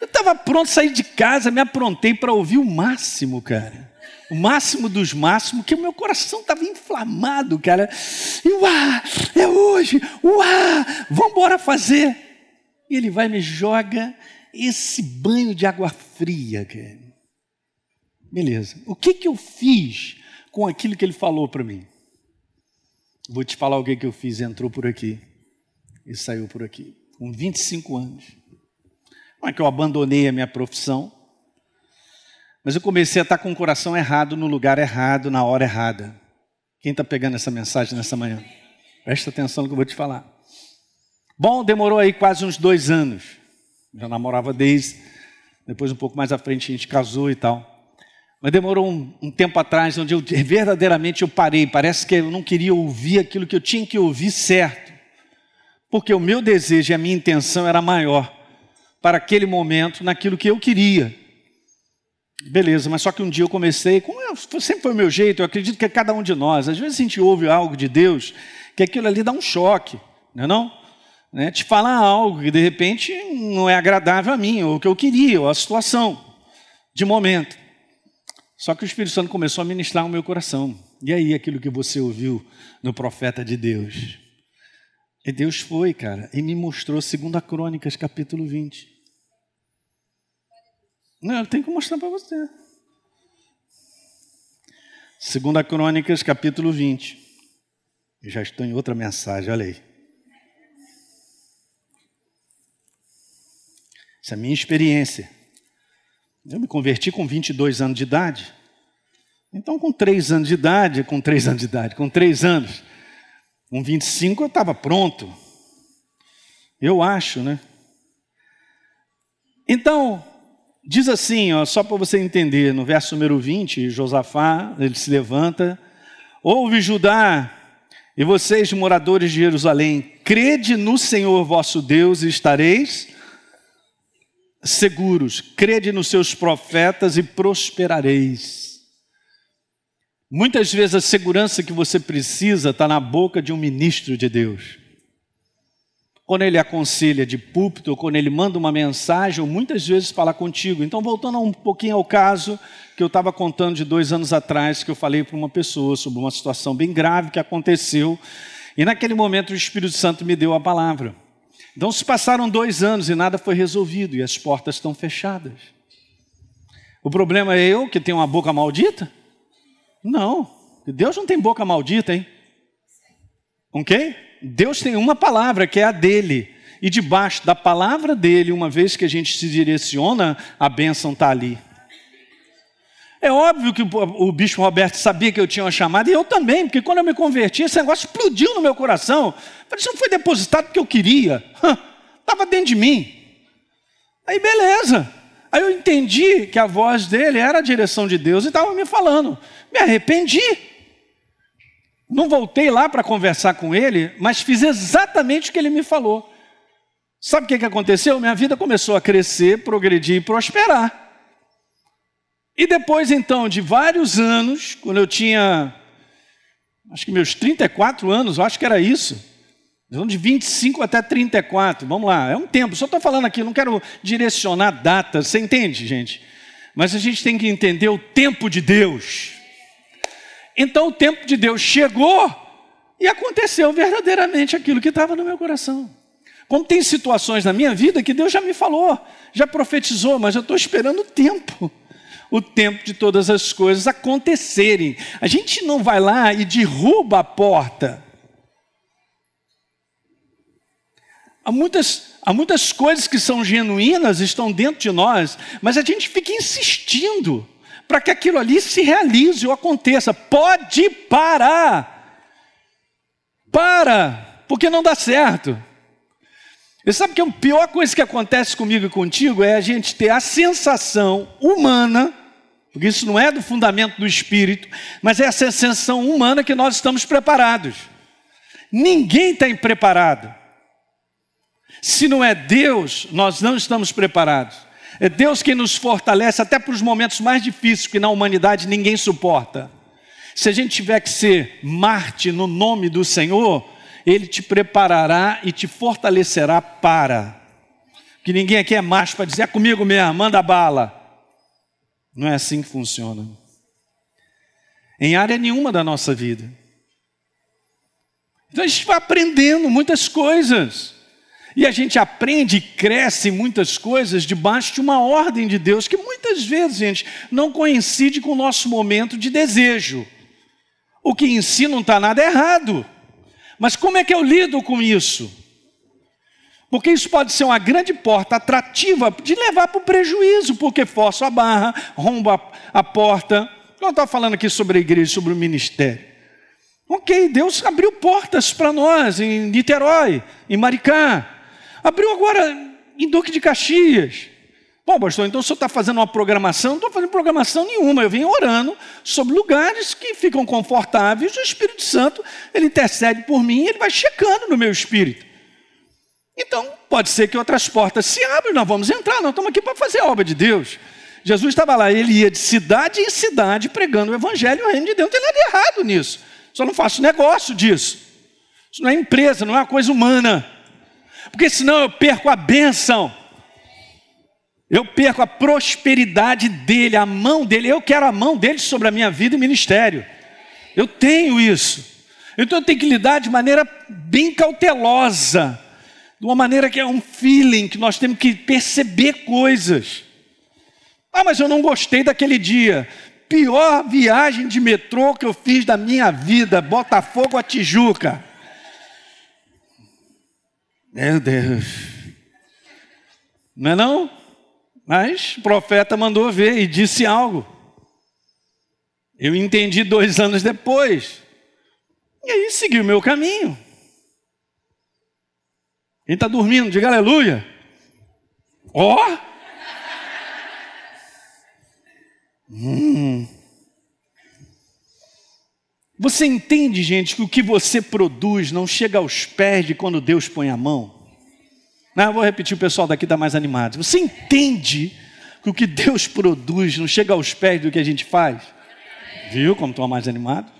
Eu 0.01 0.05
estava 0.05 0.33
pronto 0.33 0.69
sair 0.69 0.91
de 0.91 1.03
casa, 1.03 1.51
me 1.51 1.61
aprontei 1.61 2.15
para 2.15 2.33
ouvir 2.33 2.57
o 2.57 2.65
máximo, 2.65 3.41
cara. 3.41 3.93
O 4.31 4.35
máximo 4.35 4.89
dos 4.89 5.13
máximos, 5.13 5.65
que 5.65 5.75
o 5.75 5.81
meu 5.81 5.93
coração 5.93 6.41
estava 6.41 6.63
inflamado, 6.63 7.59
cara. 7.59 7.87
E 8.43 8.49
uá, 8.53 9.03
é 9.35 9.47
hoje, 9.47 10.01
uá, 10.23 11.05
vamos 11.11 11.31
embora 11.31 11.59
fazer. 11.59 12.17
E 12.89 12.95
ele 12.95 13.11
vai 13.11 13.27
e 13.27 13.29
me 13.29 13.41
joga 13.41 14.13
esse 14.51 15.03
banho 15.03 15.53
de 15.53 15.67
água 15.67 15.89
fria, 15.89 16.65
cara. 16.65 16.97
Beleza. 18.31 18.81
O 18.87 18.95
que, 18.95 19.13
que 19.13 19.27
eu 19.27 19.35
fiz 19.35 20.17
com 20.51 20.65
aquilo 20.65 20.95
que 20.95 21.05
ele 21.05 21.13
falou 21.13 21.47
para 21.47 21.63
mim? 21.63 21.85
Vou 23.29 23.43
te 23.43 23.55
falar 23.55 23.77
o 23.77 23.83
que, 23.83 23.95
que 23.95 24.05
eu 24.07 24.11
fiz. 24.11 24.41
Entrou 24.41 24.71
por 24.71 24.87
aqui 24.87 25.19
e 26.05 26.15
saiu 26.15 26.47
por 26.47 26.63
aqui, 26.63 26.95
com 27.17 27.31
25 27.31 27.97
anos. 27.97 28.25
Não 29.41 29.49
é 29.49 29.53
que 29.53 29.61
eu 29.61 29.65
abandonei 29.65 30.27
a 30.27 30.31
minha 30.31 30.47
profissão, 30.47 31.11
mas 32.63 32.73
eu 32.75 32.81
comecei 32.81 33.21
a 33.21 33.23
estar 33.23 33.37
com 33.37 33.51
o 33.51 33.55
coração 33.55 33.95
errado 33.95 34.35
no 34.35 34.47
lugar 34.47 34.79
errado, 34.79 35.29
na 35.29 35.43
hora 35.43 35.65
errada. 35.65 36.19
Quem 36.81 36.91
está 36.91 37.03
pegando 37.03 37.35
essa 37.35 37.51
mensagem 37.51 37.95
nessa 37.95 38.15
manhã? 38.15 38.43
Presta 39.03 39.29
atenção 39.29 39.63
no 39.63 39.69
que 39.69 39.73
eu 39.73 39.77
vou 39.77 39.85
te 39.85 39.93
falar. 39.93 40.25
Bom, 41.37 41.63
demorou 41.63 41.99
aí 41.99 42.11
quase 42.11 42.43
uns 42.43 42.57
dois 42.57 42.89
anos. 42.89 43.37
Já 43.93 44.07
namorava 44.07 44.51
desde. 44.51 44.99
Depois, 45.67 45.91
um 45.91 45.95
pouco 45.95 46.17
mais 46.17 46.31
à 46.31 46.37
frente, 46.39 46.71
a 46.71 46.75
gente 46.75 46.87
casou 46.87 47.29
e 47.29 47.35
tal. 47.35 47.93
Mas 48.41 48.51
demorou 48.51 48.89
um, 48.89 49.13
um, 49.21 49.31
tempo 49.31 49.59
atrás, 49.59 49.97
onde 49.97 50.13
eu 50.13 50.21
verdadeiramente 50.21 51.21
eu 51.21 51.27
parei. 51.27 51.67
Parece 51.67 52.05
que 52.05 52.15
eu 52.15 52.31
não 52.31 52.41
queria 52.41 52.73
ouvir 52.73 53.19
aquilo 53.19 53.45
que 53.45 53.55
eu 53.55 53.61
tinha 53.61 53.85
que 53.85 53.99
ouvir 53.99 54.31
certo. 54.31 54.94
Porque 55.95 56.13
o 56.13 56.19
meu 56.19 56.41
desejo 56.41 56.91
e 56.91 56.93
a 56.93 56.97
minha 56.97 57.15
intenção 57.15 57.65
era 57.65 57.81
maior 57.81 58.29
para 59.01 59.17
aquele 59.17 59.45
momento 59.45 60.03
naquilo 60.03 60.37
que 60.37 60.49
eu 60.49 60.59
queria. 60.59 61.15
Beleza, 62.51 62.89
mas 62.89 63.01
só 63.01 63.13
que 63.13 63.23
um 63.23 63.29
dia 63.29 63.45
eu 63.45 63.49
comecei, 63.49 64.01
como 64.01 64.21
eu, 64.21 64.35
sempre 64.35 64.81
foi 64.81 64.91
o 64.91 64.95
meu 64.95 65.09
jeito, 65.09 65.41
eu 65.41 65.45
acredito 65.45 65.77
que 65.77 65.85
é 65.85 65.87
cada 65.87 66.13
um 66.13 66.21
de 66.21 66.35
nós. 66.35 66.67
Às 66.67 66.77
vezes 66.77 66.99
a 66.99 67.01
gente 67.01 67.21
ouve 67.21 67.47
algo 67.47 67.77
de 67.77 67.87
Deus, 67.87 68.33
que 68.75 68.83
aquilo 68.83 69.07
ali 69.07 69.23
dá 69.23 69.31
um 69.31 69.39
choque, 69.39 69.97
não 70.35 70.43
é 70.43 70.47
não? 70.47 70.71
Né? 71.31 71.49
Te 71.49 71.63
falar 71.63 71.95
algo 71.95 72.41
que 72.41 72.51
de 72.51 72.59
repente 72.59 73.13
não 73.31 73.69
é 73.69 73.75
agradável 73.75 74.33
a 74.33 74.37
mim, 74.37 74.63
ou 74.63 74.75
o 74.75 74.79
que 74.81 74.89
eu 74.89 74.97
queria, 74.97 75.39
ou 75.39 75.47
a 75.47 75.55
situação, 75.55 76.21
de 76.93 77.05
momento. 77.05 77.57
Só 78.57 78.75
que 78.75 78.83
o 78.83 78.85
Espírito 78.85 79.13
Santo 79.13 79.29
começou 79.29 79.61
a 79.61 79.65
ministrar 79.65 80.05
o 80.05 80.09
meu 80.09 80.21
coração. 80.21 80.77
E 81.01 81.13
aí, 81.13 81.33
aquilo 81.33 81.57
que 81.57 81.69
você 81.69 82.01
ouviu 82.01 82.45
no 82.83 82.93
profeta 82.93 83.45
de 83.45 83.55
Deus? 83.55 84.24
E 85.25 85.31
Deus 85.31 85.59
foi, 85.59 85.91
cara, 85.91 86.29
e 86.31 86.41
me 86.41 86.53
mostrou 86.53 86.99
2 86.99 87.15
Crônicas, 87.47 87.95
capítulo 87.95 88.45
20. 88.45 88.87
Não, 91.19 91.39
eu 91.39 91.47
tenho 91.47 91.63
que 91.63 91.71
mostrar 91.71 91.97
para 91.97 92.09
você. 92.09 92.35
Segunda 95.19 95.63
Crônicas, 95.63 96.21
capítulo 96.21 96.71
20. 96.71 97.17
Eu 98.21 98.29
já 98.29 98.43
estou 98.43 98.63
em 98.63 98.73
outra 98.73 98.93
mensagem, 98.93 99.51
olha 99.51 99.65
aí. 99.65 99.81
Essa 104.23 104.33
é 104.33 104.35
a 104.35 104.37
minha 104.37 104.53
experiência. 104.53 105.27
Eu 106.45 106.59
me 106.59 106.67
converti 106.67 107.11
com 107.11 107.25
22 107.25 107.81
anos 107.81 107.97
de 107.97 108.03
idade. 108.03 108.53
Então, 109.51 109.79
com 109.79 109.91
3 109.91 110.31
anos 110.31 110.47
de 110.47 110.53
idade, 110.53 111.03
com 111.03 111.19
3 111.19 111.47
anos 111.47 111.59
de 111.61 111.65
idade, 111.65 111.95
com 111.95 112.07
3 112.07 112.45
anos, 112.45 112.83
com 113.75 113.83
25 113.83 114.41
eu 114.41 114.47
estava 114.47 114.73
pronto. 114.73 115.29
Eu 116.79 117.03
acho, 117.03 117.41
né? 117.41 117.59
Então, 119.67 120.23
Diz 120.87 121.09
assim, 121.09 121.51
ó, 121.51 121.65
só 121.65 121.83
para 121.83 121.97
você 121.97 122.19
entender, 122.19 122.71
no 122.71 122.85
verso 122.85 123.15
número 123.15 123.39
20, 123.39 123.89
Josafá, 123.89 124.75
ele 124.79 124.93
se 124.93 125.09
levanta, 125.09 125.79
ouve 126.43 126.79
Judá, 126.79 127.51
e 128.15 128.23
vocês, 128.23 128.71
moradores 128.71 129.31
de 129.31 129.39
Jerusalém, 129.39 130.13
crede 130.23 130.77
no 130.77 130.95
Senhor 130.95 131.43
vosso 131.43 131.81
Deus 131.81 132.21
e 132.21 132.29
estareis 132.29 133.07
seguros, 134.63 135.41
crede 135.41 135.91
nos 135.91 136.07
seus 136.07 136.35
profetas 136.35 137.17
e 137.17 137.23
prosperareis. 137.23 138.64
Muitas 140.37 140.73
vezes 140.73 140.93
a 140.93 140.99
segurança 140.99 141.63
que 141.63 141.71
você 141.71 141.97
precisa 141.97 142.71
está 142.71 142.89
na 142.89 142.99
boca 142.99 143.41
de 143.41 143.53
um 143.53 143.57
ministro 143.57 144.17
de 144.17 144.27
Deus 144.27 144.77
quando 146.25 146.41
ele 146.41 146.57
aconselha 146.57 147.25
de 147.25 147.37
púlpito, 147.37 147.91
ou 147.91 147.95
quando 147.95 148.17
ele 148.17 148.29
manda 148.29 148.57
uma 148.57 148.69
mensagem, 148.69 149.39
ou 149.41 149.47
muitas 149.47 149.87
vezes 149.87 150.11
fala 150.11 150.33
contigo. 150.33 150.83
Então, 150.83 151.01
voltando 151.01 151.39
um 151.39 151.53
pouquinho 151.53 151.95
ao 151.95 152.03
caso 152.03 152.59
que 152.97 153.03
eu 153.03 153.07
estava 153.07 153.31
contando 153.31 153.77
de 153.77 153.85
dois 153.85 154.11
anos 154.11 154.33
atrás, 154.33 154.83
que 154.83 154.91
eu 154.91 154.95
falei 154.95 155.23
para 155.23 155.37
uma 155.37 155.47
pessoa 155.47 155.95
sobre 155.95 156.19
uma 156.19 156.31
situação 156.31 156.75
bem 156.75 156.91
grave 156.91 157.31
que 157.31 157.39
aconteceu, 157.39 158.19
e 158.75 158.83
naquele 158.83 159.13
momento 159.13 159.51
o 159.51 159.55
Espírito 159.55 159.93
Santo 159.93 160.25
me 160.25 160.35
deu 160.35 160.53
a 160.53 160.59
palavra. 160.59 161.15
Então, 161.77 161.91
se 161.93 162.03
passaram 162.03 162.49
dois 162.49 162.83
anos 162.83 163.07
e 163.07 163.15
nada 163.15 163.37
foi 163.37 163.55
resolvido, 163.55 164.17
e 164.17 164.23
as 164.23 164.37
portas 164.37 164.75
estão 164.75 164.93
fechadas. 164.93 165.53
O 167.01 167.09
problema 167.09 167.55
é 167.55 167.61
eu 167.61 167.87
que 167.87 168.01
tenho 168.01 168.17
uma 168.17 168.27
boca 168.27 168.51
maldita? 168.51 169.09
Não, 170.07 170.47
Deus 170.85 171.17
não 171.17 171.25
tem 171.25 171.39
boca 171.39 171.65
maldita, 171.65 172.13
hein? 172.13 172.27
Ok? 173.73 174.15
Deus 174.39 174.79
tem 174.79 174.95
uma 174.95 175.15
palavra 175.15 175.65
que 175.65 175.79
é 175.79 175.83
a 175.83 175.91
dele. 175.91 176.53
E 176.79 176.91
debaixo 176.91 177.43
da 177.43 177.55
palavra 177.55 178.15
dele, 178.15 178.51
uma 178.51 178.69
vez 178.69 178.95
que 178.95 179.03
a 179.03 179.07
gente 179.07 179.35
se 179.35 179.49
direciona, 179.49 180.37
a 180.59 180.69
bênção 180.69 181.13
está 181.13 181.29
ali. 181.29 181.57
É 183.19 183.31
óbvio 183.31 183.73
que 183.73 183.81
o 183.81 184.31
bispo 184.31 184.61
Roberto 184.61 184.93
sabia 184.93 185.31
que 185.31 185.39
eu 185.39 185.47
tinha 185.47 185.63
uma 185.63 185.71
chamada, 185.71 186.07
e 186.07 186.13
eu 186.13 186.23
também, 186.23 186.67
porque 186.67 186.83
quando 186.83 186.99
eu 186.99 187.03
me 187.03 187.15
converti, 187.15 187.63
esse 187.63 187.77
negócio 187.77 188.05
explodiu 188.05 188.53
no 188.53 188.61
meu 188.61 188.75
coração. 188.75 189.31
Falei, 189.31 189.79
isso 189.79 189.89
não 189.89 189.97
foi 189.97 190.09
depositado 190.09 190.65
porque 190.65 190.77
eu 190.77 190.85
queria, 190.85 191.43
estava 192.19 192.45
dentro 192.45 192.67
de 192.67 192.75
mim. 192.75 193.11
Aí 194.27 194.39
beleza. 194.39 195.11
Aí 195.51 195.61
eu 195.61 195.71
entendi 195.71 196.47
que 196.47 196.59
a 196.59 196.65
voz 196.65 197.07
dele 197.07 197.39
era 197.39 197.59
a 197.59 197.61
direção 197.61 198.07
de 198.07 198.17
Deus 198.17 198.43
e 198.43 198.47
estava 198.47 198.73
me 198.73 198.85
falando. 198.85 199.37
Me 199.71 199.79
arrependi. 199.79 200.41
Não 202.09 202.29
voltei 202.29 202.69
lá 202.69 202.87
para 202.87 203.03
conversar 203.03 203.55
com 203.55 203.73
ele, 203.73 204.11
mas 204.19 204.41
fiz 204.41 204.61
exatamente 204.61 205.49
o 205.49 205.53
que 205.53 205.59
ele 205.59 205.69
me 205.69 205.83
falou. 205.83 206.31
Sabe 207.19 207.45
o 207.45 207.47
que, 207.47 207.57
que 207.57 207.65
aconteceu? 207.65 208.19
Minha 208.19 208.35
vida 208.35 208.55
começou 208.55 208.95
a 208.95 209.01
crescer, 209.01 209.63
progredir 209.63 210.17
e 210.17 210.21
prosperar. 210.21 211.05
E 212.57 212.67
depois, 212.67 213.11
então, 213.11 213.49
de 213.49 213.59
vários 213.59 214.19
anos, 214.19 214.75
quando 214.75 214.97
eu 214.97 215.07
tinha, 215.07 215.73
acho 216.91 217.05
que 217.05 217.11
meus 217.11 217.33
34 217.33 218.09
anos, 218.11 218.39
acho 218.39 218.57
que 218.57 218.65
era 218.65 218.79
isso. 218.79 219.34
De 219.89 220.17
25 220.17 220.81
até 220.81 221.01
34, 221.01 221.87
vamos 221.87 222.07
lá, 222.07 222.31
é 222.31 222.35
um 222.35 222.47
tempo. 222.47 222.75
Só 222.75 222.85
estou 222.85 222.99
falando 222.99 223.25
aqui, 223.25 223.43
não 223.43 223.53
quero 223.53 223.81
direcionar 224.01 224.71
datas, 224.71 225.27
você 225.27 225.39
entende, 225.39 225.85
gente? 225.85 226.21
Mas 226.75 226.95
a 226.95 226.99
gente 226.99 227.23
tem 227.23 227.37
que 227.37 227.47
entender 227.47 227.87
o 227.87 227.97
tempo 227.97 228.49
de 228.49 228.61
Deus. 228.61 229.33
Então 230.57 230.87
o 230.87 230.91
tempo 230.91 231.25
de 231.25 231.37
Deus 231.37 231.61
chegou 231.61 232.33
e 232.99 233.07
aconteceu 233.07 233.71
verdadeiramente 233.71 234.55
aquilo 234.55 234.81
que 234.81 234.89
estava 234.89 235.15
no 235.15 235.23
meu 235.23 235.37
coração. 235.37 235.89
Como 236.47 236.63
tem 236.63 236.81
situações 236.81 237.45
na 237.45 237.53
minha 237.53 237.73
vida 237.73 238.03
que 238.03 238.13
Deus 238.13 238.31
já 238.31 238.41
me 238.41 238.53
falou, 238.53 238.99
já 239.33 239.47
profetizou, 239.47 240.19
mas 240.19 240.35
eu 240.35 240.41
estou 240.41 240.55
esperando 240.55 241.01
o 241.01 241.05
tempo. 241.05 241.71
O 242.31 242.41
tempo 242.41 242.83
de 242.83 242.93
todas 242.93 243.29
as 243.29 243.53
coisas 243.53 243.87
acontecerem. 243.87 244.97
A 245.21 245.27
gente 245.27 245.63
não 245.63 245.83
vai 245.83 245.99
lá 245.99 246.33
e 246.33 246.43
derruba 246.43 247.19
a 247.19 247.23
porta. 247.23 248.04
Há 251.45 251.51
muitas, 251.51 252.15
há 252.23 252.33
muitas 252.33 252.71
coisas 252.71 253.07
que 253.07 253.19
são 253.19 253.45
genuínas, 253.45 254.19
estão 254.19 254.51
dentro 254.51 254.81
de 254.81 254.91
nós, 254.91 255.37
mas 255.61 255.77
a 255.77 255.83
gente 255.83 256.09
fica 256.09 256.31
insistindo 256.31 257.47
para 257.87 258.01
que 258.01 258.09
aquilo 258.09 258.39
ali 258.39 258.59
se 258.59 258.81
realize 258.81 259.45
ou 259.45 259.53
aconteça. 259.53 260.11
Pode 260.11 260.89
parar. 260.89 261.91
Para, 263.51 264.43
porque 264.47 264.71
não 264.71 264.81
dá 264.81 264.95
certo. 264.95 265.55
Você 266.83 266.93
sabe 266.93 267.13
que 267.13 267.21
a 267.21 267.27
pior 267.27 267.67
coisa 267.67 267.95
que 267.95 268.01
acontece 268.01 268.57
comigo 268.57 268.87
e 268.87 268.89
contigo 268.89 269.43
é 269.43 269.55
a 269.55 269.61
gente 269.61 269.93
ter 269.93 270.09
a 270.09 270.19
sensação 270.19 271.31
humana, 271.39 272.11
porque 272.73 272.87
isso 272.87 273.05
não 273.05 273.19
é 273.19 273.31
do 273.31 273.41
fundamento 273.41 273.99
do 273.99 274.07
espírito, 274.07 274.67
mas 274.99 275.19
é 275.19 275.27
a 275.27 275.31
sensação 275.31 276.09
humana 276.09 276.43
que 276.43 276.55
nós 276.55 276.75
estamos 276.75 277.05
preparados. 277.05 277.75
Ninguém 278.71 279.33
está 279.33 279.45
preparado. 279.55 280.44
Se 281.87 282.07
não 282.07 282.23
é 282.23 282.33
Deus, 282.33 283.05
nós 283.11 283.41
não 283.41 283.55
estamos 283.55 283.91
preparados. 283.91 284.57
É 284.99 285.07
Deus 285.07 285.43
quem 285.43 285.53
nos 285.53 285.75
fortalece 285.75 286.41
até 286.41 286.57
para 286.57 286.73
os 286.73 286.81
momentos 286.81 287.19
mais 287.19 287.43
difíceis 287.43 287.85
que 287.85 287.99
na 287.99 288.09
humanidade 288.09 288.67
ninguém 288.67 288.97
suporta. 288.97 289.69
Se 290.33 290.49
a 290.49 290.51
gente 290.51 290.71
tiver 290.77 290.99
que 290.99 291.11
ser 291.11 291.59
Marte 291.61 292.31
no 292.31 292.47
nome 292.47 292.89
do 292.89 293.05
Senhor, 293.05 293.63
Ele 294.03 294.25
te 294.25 294.41
preparará 294.41 295.39
e 295.43 295.51
te 295.51 295.67
fortalecerá 295.67 296.59
para. 296.59 297.39
Que 298.23 298.33
ninguém 298.33 298.57
aqui 298.57 298.73
é 298.73 298.81
macho 298.81 299.15
para 299.15 299.25
dizer 299.25 299.43
é 299.43 299.47
comigo 299.47 299.85
mesmo, 299.85 300.15
manda 300.15 300.41
bala. 300.41 300.91
Não 302.15 302.27
é 302.27 302.33
assim 302.33 302.63
que 302.63 302.67
funciona. 302.67 303.29
Em 304.99 305.15
área 305.15 305.37
nenhuma 305.37 305.71
da 305.71 305.83
nossa 305.83 306.15
vida. 306.15 306.51
Então 308.51 308.63
a 308.63 308.67
gente 308.67 308.87
vai 308.87 308.97
aprendendo 308.97 309.69
muitas 309.69 310.07
coisas. 310.07 310.94
E 311.55 311.65
a 311.65 311.71
gente 311.71 311.97
aprende 311.97 312.57
e 312.57 312.61
cresce 312.61 313.31
muitas 313.31 313.77
coisas 313.77 314.23
debaixo 314.23 314.73
de 314.73 314.81
uma 314.81 314.99
ordem 314.99 315.47
de 315.47 315.57
Deus 315.57 315.87
que 315.87 315.95
muitas 315.95 316.43
vezes, 316.43 316.77
gente, 316.77 317.05
não 317.31 317.51
coincide 317.51 318.19
com 318.19 318.31
o 318.31 318.35
nosso 318.35 318.67
momento 318.67 319.17
de 319.17 319.29
desejo. 319.29 320.05
O 321.01 321.15
que 321.15 321.25
em 321.25 321.41
si 321.41 321.67
não 321.67 321.79
está 321.79 321.99
nada 321.99 322.21
errado. 322.21 322.85
Mas 323.57 323.75
como 323.75 323.97
é 323.97 324.03
que 324.03 324.13
eu 324.13 324.21
lido 324.21 324.61
com 324.61 324.81
isso? 324.81 325.31
Porque 326.69 326.91
isso 326.91 327.09
pode 327.09 327.31
ser 327.31 327.45
uma 327.45 327.57
grande 327.57 327.93
porta 327.93 328.35
atrativa 328.35 329.15
de 329.23 329.33
levar 329.33 329.69
para 329.69 329.79
o 329.79 329.83
prejuízo, 329.83 330.55
porque 330.55 330.85
forço 330.85 331.23
a 331.23 331.29
barra, 331.29 331.73
rombo 331.95 332.29
a, 332.73 332.83
porta. 332.83 333.49
Eu 333.79 333.91
estava 333.91 334.07
falando 334.07 334.33
aqui 334.33 334.49
sobre 334.49 334.79
a 334.79 334.81
igreja, 334.81 335.13
sobre 335.13 335.31
o 335.31 335.37
ministério. 335.37 336.03
Ok, 336.89 337.29
Deus 337.29 337.63
abriu 337.63 337.93
portas 337.93 338.51
para 338.51 338.73
nós 338.73 339.21
em 339.21 339.41
Niterói, 339.47 340.21
em 340.49 340.57
Maricá, 340.57 341.34
Abriu 341.85 342.11
agora 342.13 342.57
em 342.97 343.07
Duque 343.07 343.29
de 343.29 343.39
Caxias. 343.39 344.27
Bom, 344.83 344.99
pastor, 344.99 345.27
então 345.27 345.39
o 345.39 345.43
senhor 345.43 345.53
está 345.53 345.69
fazendo 345.69 345.97
uma 345.97 346.07
programação? 346.07 346.71
Não 346.71 346.77
estou 346.77 346.91
fazendo 346.91 347.11
programação 347.11 347.63
nenhuma. 347.63 348.01
Eu 348.01 348.09
venho 348.09 348.27
orando 348.27 348.75
sobre 349.03 349.35
lugares 349.35 349.93
que 349.93 350.15
ficam 350.15 350.47
confortáveis. 350.47 351.37
O 351.37 351.41
Espírito 351.41 351.83
Santo, 351.83 352.25
ele 352.55 352.65
intercede 352.65 353.21
por 353.27 353.43
mim 353.43 353.67
ele 353.67 353.77
vai 353.77 353.91
checando 353.91 354.47
no 354.47 354.57
meu 354.57 354.71
espírito. 354.71 355.23
Então, 356.35 356.67
pode 356.89 357.09
ser 357.09 357.27
que 357.27 357.37
outras 357.37 357.69
portas 357.69 358.07
se 358.07 358.23
abram, 358.23 358.51
nós 358.51 358.67
vamos 358.67 358.89
entrar, 358.89 359.21
nós 359.21 359.29
estamos 359.29 359.49
aqui 359.49 359.61
para 359.61 359.75
fazer 359.75 359.99
a 359.99 360.05
obra 360.05 360.25
de 360.25 360.33
Deus. 360.33 360.79
Jesus 361.23 361.49
estava 361.49 361.75
lá, 361.75 361.91
ele 361.91 362.13
ia 362.13 362.31
de 362.31 362.39
cidade 362.39 362.99
em 362.99 363.11
cidade 363.11 363.69
pregando 363.69 364.11
o 364.11 364.15
Evangelho 364.15 364.65
o 364.65 364.71
reino 364.71 364.87
de 364.87 364.95
Deus. 364.95 365.11
Não 365.11 365.19
tem 365.19 365.21
nada 365.21 365.37
errado 365.49 365.83
nisso. 365.83 366.19
Só 366.51 366.65
não 366.65 366.73
faço 366.73 366.99
negócio 366.99 367.53
disso. 367.53 367.99
Isso 368.73 368.81
não 368.81 368.89
é 368.89 368.95
empresa, 368.95 369.45
não 369.45 369.53
é 369.53 369.59
uma 369.59 369.67
coisa 369.67 369.91
humana 369.91 370.54
porque 371.35 371.49
senão 371.49 371.81
eu 371.81 371.89
perco 371.89 372.29
a 372.29 372.35
bênção, 372.37 373.13
eu 374.69 374.85
perco 374.85 375.21
a 375.21 375.27
prosperidade 375.27 376.47
dele, 376.47 376.95
a 376.95 377.05
mão 377.05 377.45
dele. 377.45 377.67
Eu 377.67 377.81
quero 377.81 378.05
a 378.05 378.11
mão 378.11 378.37
dele 378.37 378.57
sobre 378.57 378.87
a 378.87 378.91
minha 378.91 379.11
vida 379.11 379.35
e 379.35 379.37
ministério. 379.37 380.05
Eu 380.77 380.87
tenho 380.87 381.37
isso. 381.37 381.83
Então 382.37 382.59
eu 382.59 382.63
tenho 382.63 382.79
que 382.79 382.87
lidar 382.87 383.19
de 383.19 383.29
maneira 383.29 383.67
bem 383.89 384.33
cautelosa, 384.33 385.59
de 386.21 386.25
uma 386.25 386.35
maneira 386.35 386.69
que 386.69 386.79
é 386.79 386.85
um 386.85 387.01
feeling, 387.01 387.67
que 387.67 387.77
nós 387.77 387.99
temos 387.99 388.17
que 388.17 388.33
perceber 388.33 389.25
coisas. 389.25 390.05
Ah, 391.11 391.25
mas 391.25 391.41
eu 391.41 391.49
não 391.49 391.61
gostei 391.61 392.01
daquele 392.01 392.37
dia. 392.37 392.87
Pior 393.27 393.85
viagem 393.89 394.47
de 394.47 394.61
metrô 394.61 395.13
que 395.13 395.25
eu 395.25 395.33
fiz 395.33 395.65
da 395.65 395.75
minha 395.75 396.11
vida, 396.11 396.61
Botafogo 396.61 397.37
a 397.37 397.43
Tijuca. 397.43 398.23
Meu 400.95 401.19
Deus. 401.19 401.65
Não 403.53 403.71
é 403.71 403.75
não? 403.75 404.09
Mas 404.87 405.35
o 405.35 405.41
profeta 405.41 405.97
mandou 405.97 406.31
ver 406.31 406.57
e 406.57 406.65
disse 406.65 407.05
algo. 407.05 407.45
Eu 409.19 409.35
entendi 409.35 409.83
dois 409.83 410.21
anos 410.21 410.41
depois. 410.41 411.21
E 412.23 412.31
aí 412.31 412.49
segui 412.49 412.79
o 412.79 412.83
meu 412.85 413.01
caminho. 413.01 413.57
Quem 416.05 416.13
está 416.13 416.29
dormindo, 416.29 416.71
diga 416.71 416.87
aleluia. 416.87 417.45
Ó! 418.73 418.95
Oh! 418.95 419.17
Hum. 422.49 423.27
Você 425.97 426.25
entende, 426.25 426.83
gente, 426.83 427.15
que 427.15 427.21
o 427.21 427.27
que 427.27 427.41
você 427.41 427.81
produz 427.81 428.51
não 428.51 428.67
chega 428.67 428.97
aos 428.97 429.25
pés 429.25 429.65
de 429.65 429.73
quando 429.73 430.01
Deus 430.01 430.27
põe 430.27 430.49
a 430.49 430.57
mão? 430.57 430.93
Não, 431.95 432.11
vou 432.11 432.23
repetir, 432.23 432.55
o 432.55 432.59
pessoal 432.59 432.85
daqui 432.85 433.05
está 433.05 433.15
mais 433.15 433.33
animado. 433.33 433.81
Você 433.81 433.99
entende 433.99 434.91
que 435.41 435.49
o 435.49 435.53
que 435.53 435.65
Deus 435.65 436.07
produz 436.07 436.77
não 436.77 436.87
chega 436.87 437.13
aos 437.13 437.33
pés 437.33 437.61
do 437.61 437.71
que 437.71 437.79
a 437.79 437.83
gente 437.83 438.03
faz? 438.03 438.41
Viu 439.31 439.55
como 439.55 439.71
estou 439.71 439.87
mais 439.87 440.07
animado? 440.07 440.51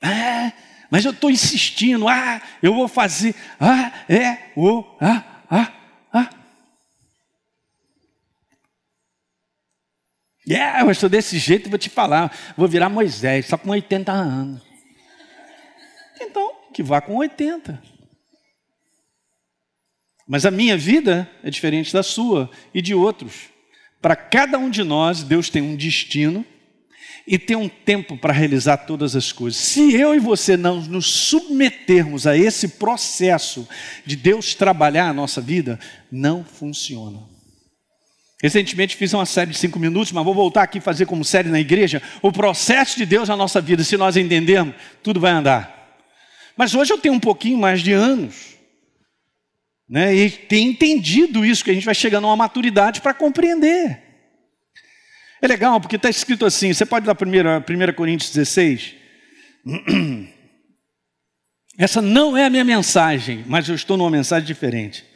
Ah, 0.00 0.50
mas 0.90 1.04
eu 1.04 1.10
estou 1.10 1.30
insistindo. 1.30 2.08
Ah, 2.08 2.40
eu 2.62 2.72
vou 2.72 2.88
fazer. 2.88 3.34
Ah, 3.60 3.92
é, 4.08 4.38
o, 4.56 4.82
ah, 4.98 5.22
ah, 5.50 5.56
ah. 5.62 5.79
Yeah, 10.50 10.80
eu 10.80 10.90
estou 10.90 11.08
desse 11.08 11.38
jeito, 11.38 11.70
vou 11.70 11.78
te 11.78 11.88
falar, 11.88 12.36
vou 12.56 12.66
virar 12.66 12.88
Moisés, 12.88 13.46
só 13.46 13.56
com 13.56 13.70
80 13.70 14.10
anos. 14.10 14.60
Então, 16.20 16.50
que 16.74 16.82
vá 16.82 17.00
com 17.00 17.14
80. 17.14 17.80
Mas 20.26 20.44
a 20.44 20.50
minha 20.50 20.76
vida 20.76 21.30
é 21.44 21.50
diferente 21.50 21.92
da 21.92 22.02
sua 22.02 22.50
e 22.74 22.82
de 22.82 22.92
outros. 22.92 23.48
Para 24.02 24.16
cada 24.16 24.58
um 24.58 24.68
de 24.68 24.82
nós, 24.82 25.22
Deus 25.22 25.48
tem 25.48 25.62
um 25.62 25.76
destino 25.76 26.44
e 27.24 27.38
tem 27.38 27.56
um 27.56 27.68
tempo 27.68 28.16
para 28.16 28.32
realizar 28.32 28.78
todas 28.78 29.14
as 29.14 29.30
coisas. 29.30 29.60
Se 29.60 29.94
eu 29.94 30.16
e 30.16 30.18
você 30.18 30.56
não 30.56 30.80
nos 30.80 31.06
submetermos 31.06 32.26
a 32.26 32.36
esse 32.36 32.66
processo 32.70 33.68
de 34.04 34.16
Deus 34.16 34.52
trabalhar 34.52 35.08
a 35.10 35.14
nossa 35.14 35.40
vida, 35.40 35.78
não 36.10 36.42
funciona. 36.42 37.20
Recentemente 38.42 38.96
fiz 38.96 39.12
uma 39.12 39.26
série 39.26 39.50
de 39.50 39.58
cinco 39.58 39.78
minutos, 39.78 40.12
mas 40.12 40.24
vou 40.24 40.34
voltar 40.34 40.62
aqui 40.62 40.80
fazer 40.80 41.04
como 41.04 41.24
série 41.24 41.50
na 41.50 41.60
igreja. 41.60 42.02
O 42.22 42.32
processo 42.32 42.96
de 42.96 43.04
Deus 43.04 43.28
na 43.28 43.36
nossa 43.36 43.60
vida, 43.60 43.84
se 43.84 43.96
nós 43.96 44.16
entendermos, 44.16 44.74
tudo 45.02 45.20
vai 45.20 45.32
andar. 45.32 45.98
Mas 46.56 46.74
hoje 46.74 46.92
eu 46.92 46.98
tenho 46.98 47.14
um 47.14 47.20
pouquinho 47.20 47.58
mais 47.58 47.82
de 47.82 47.92
anos. 47.92 48.50
Né, 49.88 50.14
e 50.14 50.30
tenho 50.30 50.70
entendido 50.70 51.44
isso, 51.44 51.64
que 51.64 51.70
a 51.70 51.74
gente 51.74 51.84
vai 51.84 51.94
chegando 51.96 52.24
a 52.24 52.30
uma 52.30 52.36
maturidade 52.36 53.00
para 53.00 53.12
compreender. 53.12 54.00
É 55.42 55.48
legal, 55.48 55.80
porque 55.80 55.96
está 55.96 56.08
escrito 56.08 56.46
assim, 56.46 56.72
você 56.72 56.86
pode 56.86 57.04
dar 57.04 57.12
a 57.12 57.58
1 57.90 57.92
Coríntios 57.94 58.30
16? 58.30 58.94
Essa 61.76 62.00
não 62.00 62.36
é 62.36 62.44
a 62.44 62.50
minha 62.50 62.64
mensagem, 62.64 63.44
mas 63.48 63.68
eu 63.68 63.74
estou 63.74 63.96
numa 63.96 64.10
mensagem 64.10 64.46
diferente. 64.46 65.09